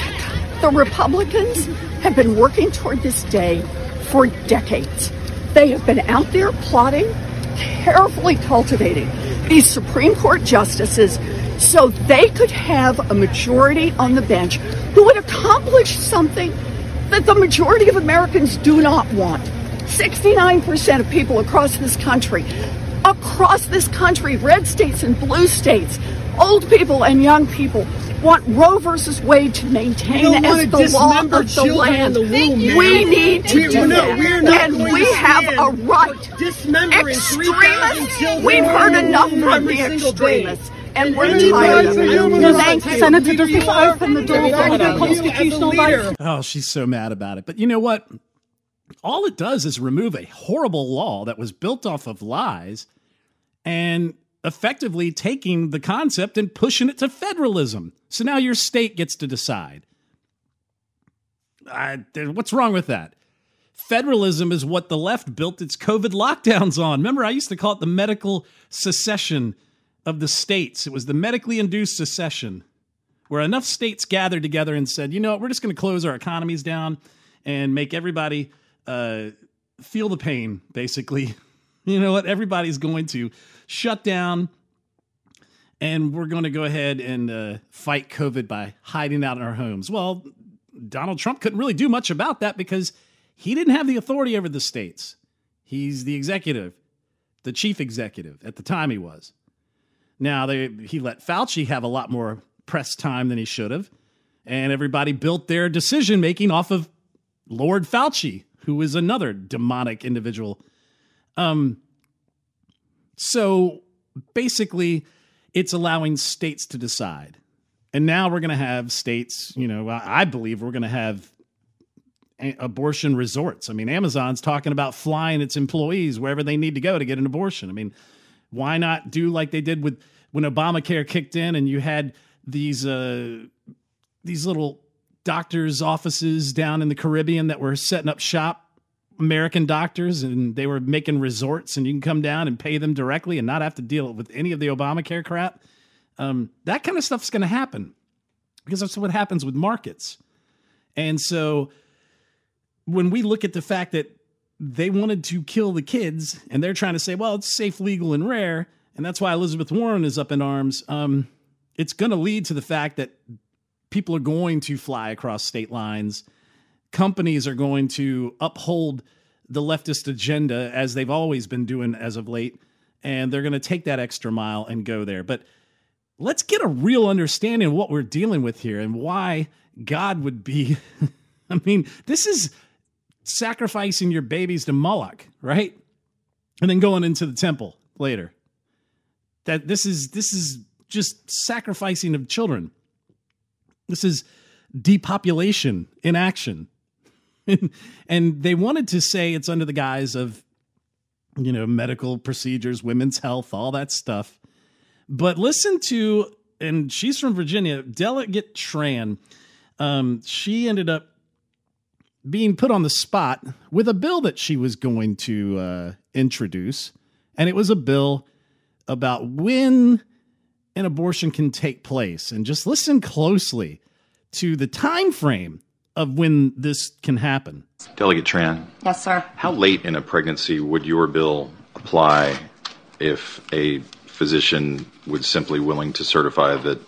the 0.62 0.70
Republicans 0.70 1.66
have 2.02 2.16
been 2.16 2.34
working 2.34 2.70
toward 2.72 3.02
this 3.02 3.22
day 3.24 3.60
for 4.10 4.26
decades. 4.26 5.12
They 5.52 5.68
have 5.68 5.84
been 5.84 6.00
out 6.00 6.32
there 6.32 6.50
plotting, 6.52 7.14
carefully 7.56 8.36
cultivating 8.36 9.10
these 9.48 9.66
Supreme 9.66 10.14
Court 10.14 10.44
justices 10.44 11.18
so 11.58 11.88
they 11.88 12.30
could 12.30 12.50
have 12.50 13.10
a 13.10 13.14
majority 13.14 13.92
on 13.98 14.14
the 14.14 14.22
bench 14.22 14.56
who 14.94 15.04
would 15.04 15.18
accomplish 15.18 15.94
something 15.94 16.54
that 17.10 17.26
the 17.26 17.34
majority 17.34 17.88
of 17.88 17.96
Americans 17.96 18.56
do 18.58 18.80
not 18.80 19.10
want. 19.12 19.42
69% 19.84 21.00
of 21.00 21.10
people 21.10 21.40
across 21.40 21.76
this 21.78 21.96
country 21.96 22.44
across 23.04 23.66
this 23.66 23.88
country, 23.88 24.36
red 24.36 24.66
states 24.66 25.02
and 25.02 25.18
blue 25.18 25.46
states, 25.46 25.98
old 26.38 26.68
people 26.68 27.04
and 27.04 27.22
young 27.22 27.46
people 27.46 27.86
want 28.22 28.44
Roe 28.48 28.78
versus 28.78 29.20
Wade 29.22 29.54
to 29.54 29.66
maintain 29.66 30.44
as 30.44 30.70
the 30.70 30.90
law 30.92 31.20
of 31.20 31.30
the 31.30 31.74
land. 31.74 32.14
The 32.14 32.20
womb, 32.20 32.76
we 32.76 33.04
need 33.04 33.46
to 33.48 33.56
we, 33.56 33.68
do 33.68 33.86
no, 33.86 34.16
that. 34.16 34.70
and 34.70 34.92
we 34.92 35.10
have 35.14 35.44
a 35.44 35.70
right. 35.82 36.30
Extremists, 36.40 37.36
we've 38.44 38.64
heard 38.64 38.94
enough 38.94 39.30
from 39.30 39.66
the 39.66 39.80
extremists. 39.80 40.70
And 40.94 41.16
we're 41.16 41.50
tired 41.50 41.86
of 41.86 41.98
it. 41.98 42.56
Thank 42.56 42.84
you. 42.84 42.98
Senator, 42.98 43.34
does 43.34 43.48
this 43.48 43.68
open 43.68 44.14
the 44.14 44.24
door 44.24 44.48
for 44.50 44.56
other 44.56 44.98
constitutional 44.98 45.72
rights? 45.72 46.16
Oh, 46.20 46.42
she's 46.42 46.70
so 46.70 46.86
mad 46.86 47.12
about 47.12 47.38
it. 47.38 47.46
But 47.46 47.58
you 47.58 47.66
know 47.66 47.78
what? 47.78 48.08
All 49.02 49.24
it 49.24 49.36
does 49.36 49.64
is 49.64 49.78
remove 49.78 50.14
a 50.14 50.24
horrible 50.24 50.92
law 50.92 51.24
that 51.24 51.38
was 51.38 51.52
built 51.52 51.86
off 51.86 52.06
of 52.06 52.22
lies 52.22 52.86
and 53.64 54.14
effectively 54.44 55.12
taking 55.12 55.70
the 55.70 55.80
concept 55.80 56.36
and 56.36 56.54
pushing 56.54 56.88
it 56.88 56.98
to 56.98 57.08
federalism. 57.08 57.92
So 58.08 58.24
now 58.24 58.36
your 58.36 58.54
state 58.54 58.96
gets 58.96 59.14
to 59.16 59.26
decide. 59.26 59.86
I, 61.70 62.04
what's 62.16 62.52
wrong 62.52 62.72
with 62.72 62.86
that? 62.88 63.14
Federalism 63.88 64.52
is 64.52 64.64
what 64.64 64.88
the 64.88 64.96
left 64.96 65.34
built 65.34 65.60
its 65.60 65.76
COVID 65.76 66.12
lockdowns 66.12 66.82
on. 66.82 67.00
Remember, 67.00 67.24
I 67.24 67.30
used 67.30 67.48
to 67.48 67.56
call 67.56 67.72
it 67.72 67.80
the 67.80 67.86
medical 67.86 68.46
secession 68.68 69.54
of 70.10 70.20
the 70.20 70.28
states. 70.28 70.86
It 70.86 70.92
was 70.92 71.06
the 71.06 71.14
medically 71.14 71.58
induced 71.58 71.96
secession, 71.96 72.64
where 73.28 73.40
enough 73.40 73.64
states 73.64 74.04
gathered 74.04 74.42
together 74.42 74.74
and 74.74 74.88
said, 74.88 75.14
you 75.14 75.20
know 75.20 75.32
what, 75.32 75.40
we're 75.40 75.48
just 75.48 75.62
going 75.62 75.74
to 75.74 75.80
close 75.80 76.04
our 76.04 76.14
economies 76.14 76.62
down 76.62 76.98
and 77.46 77.74
make 77.74 77.94
everybody 77.94 78.52
uh, 78.86 79.30
feel 79.80 80.08
the 80.08 80.18
pain, 80.18 80.60
basically, 80.72 81.34
you 81.84 81.98
know 81.98 82.12
what? 82.12 82.26
Everybody's 82.26 82.76
going 82.76 83.06
to 83.06 83.30
shut 83.66 84.04
down 84.04 84.50
and 85.80 86.12
we're 86.12 86.26
going 86.26 86.42
to 86.42 86.50
go 86.50 86.64
ahead 86.64 87.00
and 87.00 87.30
uh, 87.30 87.58
fight 87.70 88.10
COVID 88.10 88.46
by 88.46 88.74
hiding 88.82 89.24
out 89.24 89.38
in 89.38 89.42
our 89.42 89.54
homes. 89.54 89.90
Well, 89.90 90.24
Donald 90.88 91.18
Trump 91.18 91.40
couldn't 91.40 91.58
really 91.58 91.74
do 91.74 91.88
much 91.88 92.10
about 92.10 92.40
that 92.40 92.56
because 92.56 92.92
he 93.34 93.54
didn't 93.54 93.74
have 93.74 93.86
the 93.86 93.96
authority 93.96 94.36
over 94.36 94.48
the 94.48 94.60
states. 94.60 95.16
He's 95.62 96.04
the 96.04 96.14
executive, 96.14 96.74
the 97.44 97.52
chief 97.52 97.80
executive. 97.80 98.44
At 98.44 98.56
the 98.56 98.62
time, 98.62 98.90
he 98.90 98.98
was. 98.98 99.32
Now, 100.20 100.46
they, 100.46 100.68
he 100.68 101.00
let 101.00 101.26
Fauci 101.26 101.66
have 101.66 101.82
a 101.82 101.88
lot 101.88 102.10
more 102.10 102.42
press 102.66 102.94
time 102.94 103.28
than 103.28 103.38
he 103.38 103.44
should 103.44 103.70
have. 103.70 103.90
And 104.46 104.72
everybody 104.72 105.12
built 105.12 105.48
their 105.48 105.68
decision 105.68 106.20
making 106.20 106.50
off 106.50 106.70
of 106.70 106.88
Lord 107.48 107.84
Fauci, 107.84 108.44
who 108.66 108.80
is 108.82 108.94
another 108.94 109.32
demonic 109.32 110.04
individual 110.04 110.60
um, 111.40 111.78
so 113.16 113.80
basically, 114.34 115.06
it's 115.54 115.72
allowing 115.72 116.16
states 116.16 116.66
to 116.66 116.78
decide. 116.78 117.38
And 117.92 118.06
now 118.06 118.28
we're 118.28 118.40
going 118.40 118.50
to 118.50 118.56
have 118.56 118.92
states, 118.92 119.52
you 119.56 119.66
know, 119.66 119.88
I 119.88 120.24
believe 120.24 120.62
we're 120.62 120.70
going 120.70 120.82
to 120.82 120.88
have 120.88 121.30
abortion 122.58 123.16
resorts. 123.16 123.68
I 123.68 123.72
mean, 123.72 123.88
Amazon's 123.88 124.40
talking 124.40 124.72
about 124.72 124.94
flying 124.94 125.40
its 125.40 125.56
employees 125.56 126.20
wherever 126.20 126.42
they 126.42 126.56
need 126.56 126.76
to 126.76 126.80
go 126.80 126.98
to 126.98 127.04
get 127.04 127.18
an 127.18 127.26
abortion. 127.26 127.68
I 127.68 127.72
mean, 127.72 127.94
why 128.50 128.78
not 128.78 129.10
do 129.10 129.30
like 129.30 129.50
they 129.50 129.60
did 129.60 129.82
with 129.82 130.00
when 130.32 130.44
Obamacare 130.44 131.06
kicked 131.06 131.36
in 131.36 131.54
and 131.54 131.68
you 131.68 131.80
had 131.80 132.12
these 132.46 132.86
uh, 132.86 133.44
these 134.24 134.46
little 134.46 134.80
doctors' 135.24 135.82
offices 135.82 136.52
down 136.52 136.82
in 136.82 136.88
the 136.88 136.94
Caribbean 136.94 137.48
that 137.48 137.60
were 137.60 137.76
setting 137.76 138.08
up 138.08 138.18
shop 138.18 138.70
American 139.18 139.66
doctors 139.66 140.22
and 140.22 140.56
they 140.56 140.66
were 140.66 140.80
making 140.80 141.20
resorts 141.20 141.76
and 141.76 141.86
you 141.86 141.92
can 141.92 142.00
come 142.00 142.22
down 142.22 142.48
and 142.48 142.58
pay 142.58 142.78
them 142.78 142.94
directly 142.94 143.38
and 143.38 143.46
not 143.46 143.62
have 143.62 143.74
to 143.74 143.82
deal 143.82 144.12
with 144.12 144.30
any 144.32 144.52
of 144.52 144.60
the 144.60 144.68
Obamacare 144.68 145.24
crap. 145.24 145.62
Um, 146.18 146.50
that 146.64 146.82
kind 146.82 146.98
of 146.98 147.04
stuff's 147.04 147.30
going 147.30 147.42
to 147.42 147.48
happen 147.48 147.94
because 148.64 148.80
that's 148.80 148.96
what 148.96 149.10
happens 149.10 149.44
with 149.44 149.54
markets. 149.54 150.18
And 150.96 151.20
so 151.20 151.70
when 152.86 153.10
we 153.10 153.22
look 153.22 153.44
at 153.44 153.52
the 153.52 153.62
fact 153.62 153.92
that 153.92 154.16
they 154.60 154.90
wanted 154.90 155.24
to 155.24 155.42
kill 155.42 155.72
the 155.72 155.82
kids 155.82 156.38
and 156.50 156.62
they're 156.62 156.74
trying 156.74 156.92
to 156.92 157.00
say, 157.00 157.14
well, 157.14 157.34
it's 157.34 157.50
safe, 157.50 157.80
legal, 157.80 158.12
and 158.12 158.28
rare, 158.28 158.68
and 158.94 159.04
that's 159.04 159.20
why 159.20 159.32
Elizabeth 159.32 159.72
Warren 159.72 160.04
is 160.04 160.18
up 160.18 160.30
in 160.30 160.42
arms, 160.42 160.84
um, 160.88 161.26
it's 161.76 161.94
going 161.94 162.10
to 162.10 162.16
lead 162.16 162.44
to 162.46 162.54
the 162.54 162.62
fact 162.62 162.96
that 162.96 163.10
people 163.88 164.14
are 164.14 164.20
going 164.20 164.60
to 164.60 164.76
fly 164.76 165.10
across 165.10 165.42
state 165.42 165.72
lines 165.72 166.24
companies 166.92 167.46
are 167.46 167.54
going 167.54 167.88
to 167.88 168.34
uphold 168.40 169.02
the 169.48 169.62
leftist 169.62 170.08
agenda 170.08 170.70
as 170.74 170.94
they've 170.94 171.10
always 171.10 171.46
been 171.46 171.66
doing 171.66 171.94
as 171.94 172.16
of 172.16 172.28
late, 172.28 172.60
and 173.02 173.32
they're 173.32 173.42
going 173.42 173.52
to 173.52 173.60
take 173.60 173.84
that 173.84 173.98
extra 173.98 174.30
mile 174.30 174.64
and 174.66 174.84
go 174.84 175.04
there. 175.04 175.22
But 175.22 175.42
let's 176.18 176.42
get 176.42 176.62
a 176.62 176.68
real 176.68 177.08
understanding 177.08 177.68
of 177.68 177.74
what 177.74 177.90
we're 177.90 178.02
dealing 178.02 178.42
with 178.42 178.60
here 178.60 178.80
and 178.80 178.94
why 178.94 179.48
God 179.84 180.22
would 180.22 180.44
be 180.44 180.76
I 181.50 181.60
mean, 181.64 181.88
this 182.06 182.26
is 182.28 182.50
sacrificing 183.38 184.10
your 184.10 184.22
babies 184.22 184.64
to 184.66 184.72
Moloch, 184.72 185.26
right? 185.42 185.76
And 186.60 186.70
then 186.70 186.80
going 186.80 187.04
into 187.04 187.26
the 187.26 187.34
temple 187.34 187.76
later. 187.98 188.32
That 189.44 189.66
this 189.66 189.86
is 189.86 190.08
this 190.08 190.32
is 190.32 190.58
just 190.88 191.30
sacrificing 191.30 192.14
of 192.14 192.28
children. 192.28 192.70
This 193.88 194.04
is 194.04 194.24
depopulation 194.78 195.88
in 196.02 196.16
action. 196.16 196.68
and 198.08 198.42
they 198.42 198.54
wanted 198.54 198.86
to 198.88 199.00
say 199.00 199.34
it's 199.34 199.48
under 199.48 199.64
the 199.64 199.72
guise 199.72 200.14
of 200.14 200.44
you 201.36 201.52
know, 201.52 201.66
medical 201.66 202.18
procedures, 202.18 202.82
women's 202.82 203.18
health, 203.18 203.54
all 203.54 203.70
that 203.72 203.90
stuff. 203.90 204.38
But 205.08 205.38
listen 205.38 205.80
to, 205.86 206.32
and 206.60 206.92
she's 206.92 207.18
from 207.18 207.34
Virginia, 207.34 207.82
Delegate 207.82 208.54
Tran. 208.54 209.18
Um, 209.78 210.22
she 210.24 210.68
ended 210.68 210.88
up 210.88 211.08
being 212.28 212.56
put 212.56 212.70
on 212.70 212.82
the 212.82 212.90
spot 212.90 213.44
with 213.70 213.88
a 213.88 213.94
bill 213.94 214.20
that 214.22 214.38
she 214.38 214.56
was 214.56 214.76
going 214.76 215.16
to 215.16 215.58
uh, 215.58 215.92
introduce, 216.14 216.92
and 217.36 217.48
it 217.48 217.54
was 217.54 217.70
a 217.70 217.76
bill 217.76 218.26
about 218.88 219.28
when 219.28 220.02
an 220.76 220.84
abortion 220.84 221.30
can 221.30 221.50
take 221.50 221.82
place. 221.82 222.32
And 222.32 222.44
just 222.44 222.66
listen 222.66 223.00
closely 223.00 223.80
to 224.32 224.56
the 224.56 224.66
time 224.66 225.12
frame 225.12 225.62
of 225.96 226.18
when 226.18 226.52
this 226.56 226.90
can 227.02 227.16
happen. 227.16 227.64
Delegate 227.96 228.24
Tran. 228.24 228.66
Yes, 228.84 229.04
sir. 229.04 229.24
How 229.36 229.52
late 229.52 229.84
in 229.84 229.96
a 229.96 230.02
pregnancy 230.02 230.60
would 230.60 230.86
your 230.86 231.06
bill 231.06 231.50
apply 231.74 232.38
if 232.98 233.40
a 233.52 233.80
physician 234.06 234.86
would 235.06 235.24
simply 235.24 235.60
willing 235.60 235.92
to 235.94 236.04
certify 236.04 236.56
that 236.56 236.80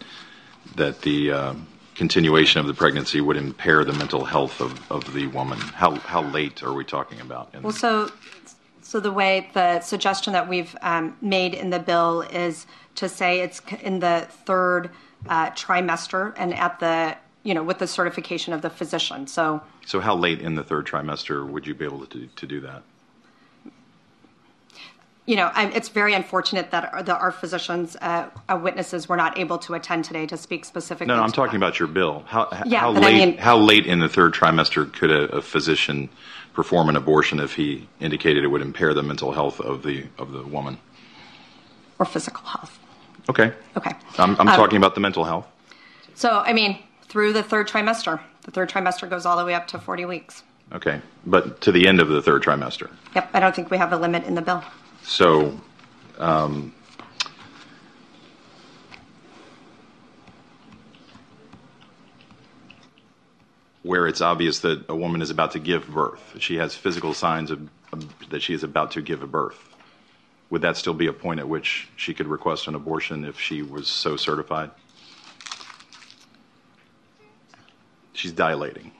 that 0.76 1.02
the 1.02 1.32
uh, 1.32 1.54
continuation 1.94 2.60
of 2.60 2.66
the 2.66 2.74
pregnancy 2.74 3.20
would 3.20 3.36
impair 3.36 3.84
the 3.84 3.92
mental 3.92 4.24
health 4.24 4.60
of, 4.60 4.90
of 4.90 5.12
the 5.12 5.26
woman? 5.28 5.58
How 5.58 5.96
how 5.96 6.22
late 6.22 6.62
are 6.62 6.72
we 6.72 6.84
talking 6.84 7.20
about? 7.20 7.54
Well, 7.62 7.72
so 7.72 8.10
so 8.82 9.00
the 9.00 9.12
way 9.12 9.50
the 9.54 9.80
suggestion 9.80 10.32
that 10.32 10.48
we've 10.48 10.76
um, 10.82 11.16
made 11.20 11.54
in 11.54 11.70
the 11.70 11.78
bill 11.78 12.22
is 12.22 12.66
to 12.96 13.08
say 13.08 13.40
it's 13.40 13.60
in 13.80 14.00
the 14.00 14.26
third 14.44 14.90
uh, 15.28 15.50
trimester 15.50 16.34
and 16.36 16.54
at 16.54 16.80
the 16.80 17.16
you 17.42 17.54
know 17.54 17.62
with 17.62 17.78
the 17.78 17.86
certification 17.86 18.52
of 18.52 18.62
the 18.62 18.70
physician. 18.70 19.26
So 19.26 19.62
so 19.86 20.00
how 20.00 20.16
late 20.16 20.40
in 20.40 20.54
the 20.54 20.64
third 20.64 20.86
trimester 20.86 21.48
would 21.48 21.66
you 21.66 21.74
be 21.74 21.84
able 21.84 22.06
to 22.06 22.26
to 22.26 22.46
do 22.46 22.60
that? 22.60 22.82
You 25.26 25.36
know, 25.36 25.50
I, 25.54 25.66
it's 25.68 25.88
very 25.88 26.14
unfortunate 26.14 26.70
that 26.72 26.92
our, 26.92 27.02
the, 27.02 27.16
our 27.16 27.30
physicians, 27.30 27.96
uh, 28.00 28.28
uh, 28.48 28.58
witnesses, 28.62 29.08
were 29.08 29.16
not 29.16 29.38
able 29.38 29.56
to 29.58 29.74
attend 29.74 30.04
today 30.04 30.26
to 30.26 30.36
speak 30.36 30.64
specifically. 30.64 31.06
No, 31.06 31.16
no 31.16 31.22
I'm 31.22 31.30
talking 31.32 31.60
that. 31.60 31.66
about 31.66 31.78
your 31.78 31.88
bill. 31.88 32.24
How, 32.26 32.48
Yeah, 32.66 32.80
how 32.80 32.92
but 32.92 33.04
I 33.04 33.06
late? 33.06 33.26
mean- 33.28 33.38
how 33.38 33.56
late 33.56 33.86
in 33.86 34.00
the 34.00 34.08
third 34.08 34.34
trimester 34.34 34.92
could 34.92 35.10
a, 35.12 35.36
a 35.36 35.42
physician 35.42 36.08
perform 36.54 36.88
an 36.88 36.96
abortion 36.96 37.38
if 37.40 37.54
he 37.54 37.88
indicated 38.00 38.42
it 38.44 38.48
would 38.48 38.62
impair 38.62 38.92
the 38.94 39.02
mental 39.02 39.32
health 39.32 39.60
of 39.60 39.82
the 39.82 40.06
of 40.18 40.32
the 40.32 40.42
woman? 40.42 40.78
or 41.98 42.04
physical 42.04 42.44
health. 42.44 42.80
Okay, 43.30 43.52
Okay. 43.76 43.92
I'm, 44.18 44.34
I'm 44.40 44.48
Um, 44.48 44.56
talking 44.56 44.76
about 44.76 44.96
the 44.96 45.00
mental 45.00 45.22
health. 45.24 45.46
So, 46.16 46.42
I 46.44 46.52
mean, 46.52 46.80
through 47.02 47.32
the 47.32 47.44
third 47.44 47.68
trimester, 47.68 48.18
the 48.42 48.50
third 48.50 48.68
trimester 48.70 49.08
goes 49.08 49.24
all 49.24 49.36
the 49.36 49.44
way 49.44 49.54
up 49.54 49.68
to 49.68 49.78
40 49.78 50.04
weeks. 50.06 50.42
Okay, 50.72 51.00
but 51.26 51.60
to 51.60 51.70
the 51.70 51.86
end 51.86 52.00
of 52.00 52.08
the 52.08 52.20
third 52.20 52.42
trimester. 52.42 52.90
Yep, 53.14 53.30
I 53.34 53.38
don't 53.38 53.54
think 53.54 53.70
we 53.70 53.76
have 53.78 53.92
a 53.92 53.96
limit 53.96 54.24
in 54.24 54.34
the 54.34 54.42
bill. 54.42 54.64
So, 55.04 55.60
um, 56.18 56.72
where 63.82 64.06
it's 64.06 64.20
obvious 64.20 64.60
that 64.60 64.84
a 64.88 64.94
woman 64.94 65.22
is 65.22 65.30
about 65.30 65.52
to 65.52 65.58
give 65.58 65.88
birth, 65.88 66.36
she 66.38 66.56
has 66.56 66.74
physical 66.74 67.14
signs 67.14 67.50
of, 67.50 67.68
of 67.92 68.30
that 68.30 68.40
she 68.40 68.54
is 68.54 68.62
about 68.62 68.92
to 68.92 69.02
give 69.02 69.22
a 69.22 69.26
birth. 69.26 69.68
Would 70.50 70.62
that 70.62 70.76
still 70.76 70.94
be 70.94 71.06
a 71.06 71.12
point 71.12 71.40
at 71.40 71.48
which 71.48 71.88
she 71.96 72.14
could 72.14 72.26
request 72.26 72.68
an 72.68 72.74
abortion 72.74 73.24
if 73.24 73.40
she 73.40 73.62
was 73.62 73.88
so 73.88 74.16
certified? 74.16 74.70
She's 78.12 78.32
dilating. 78.32 78.92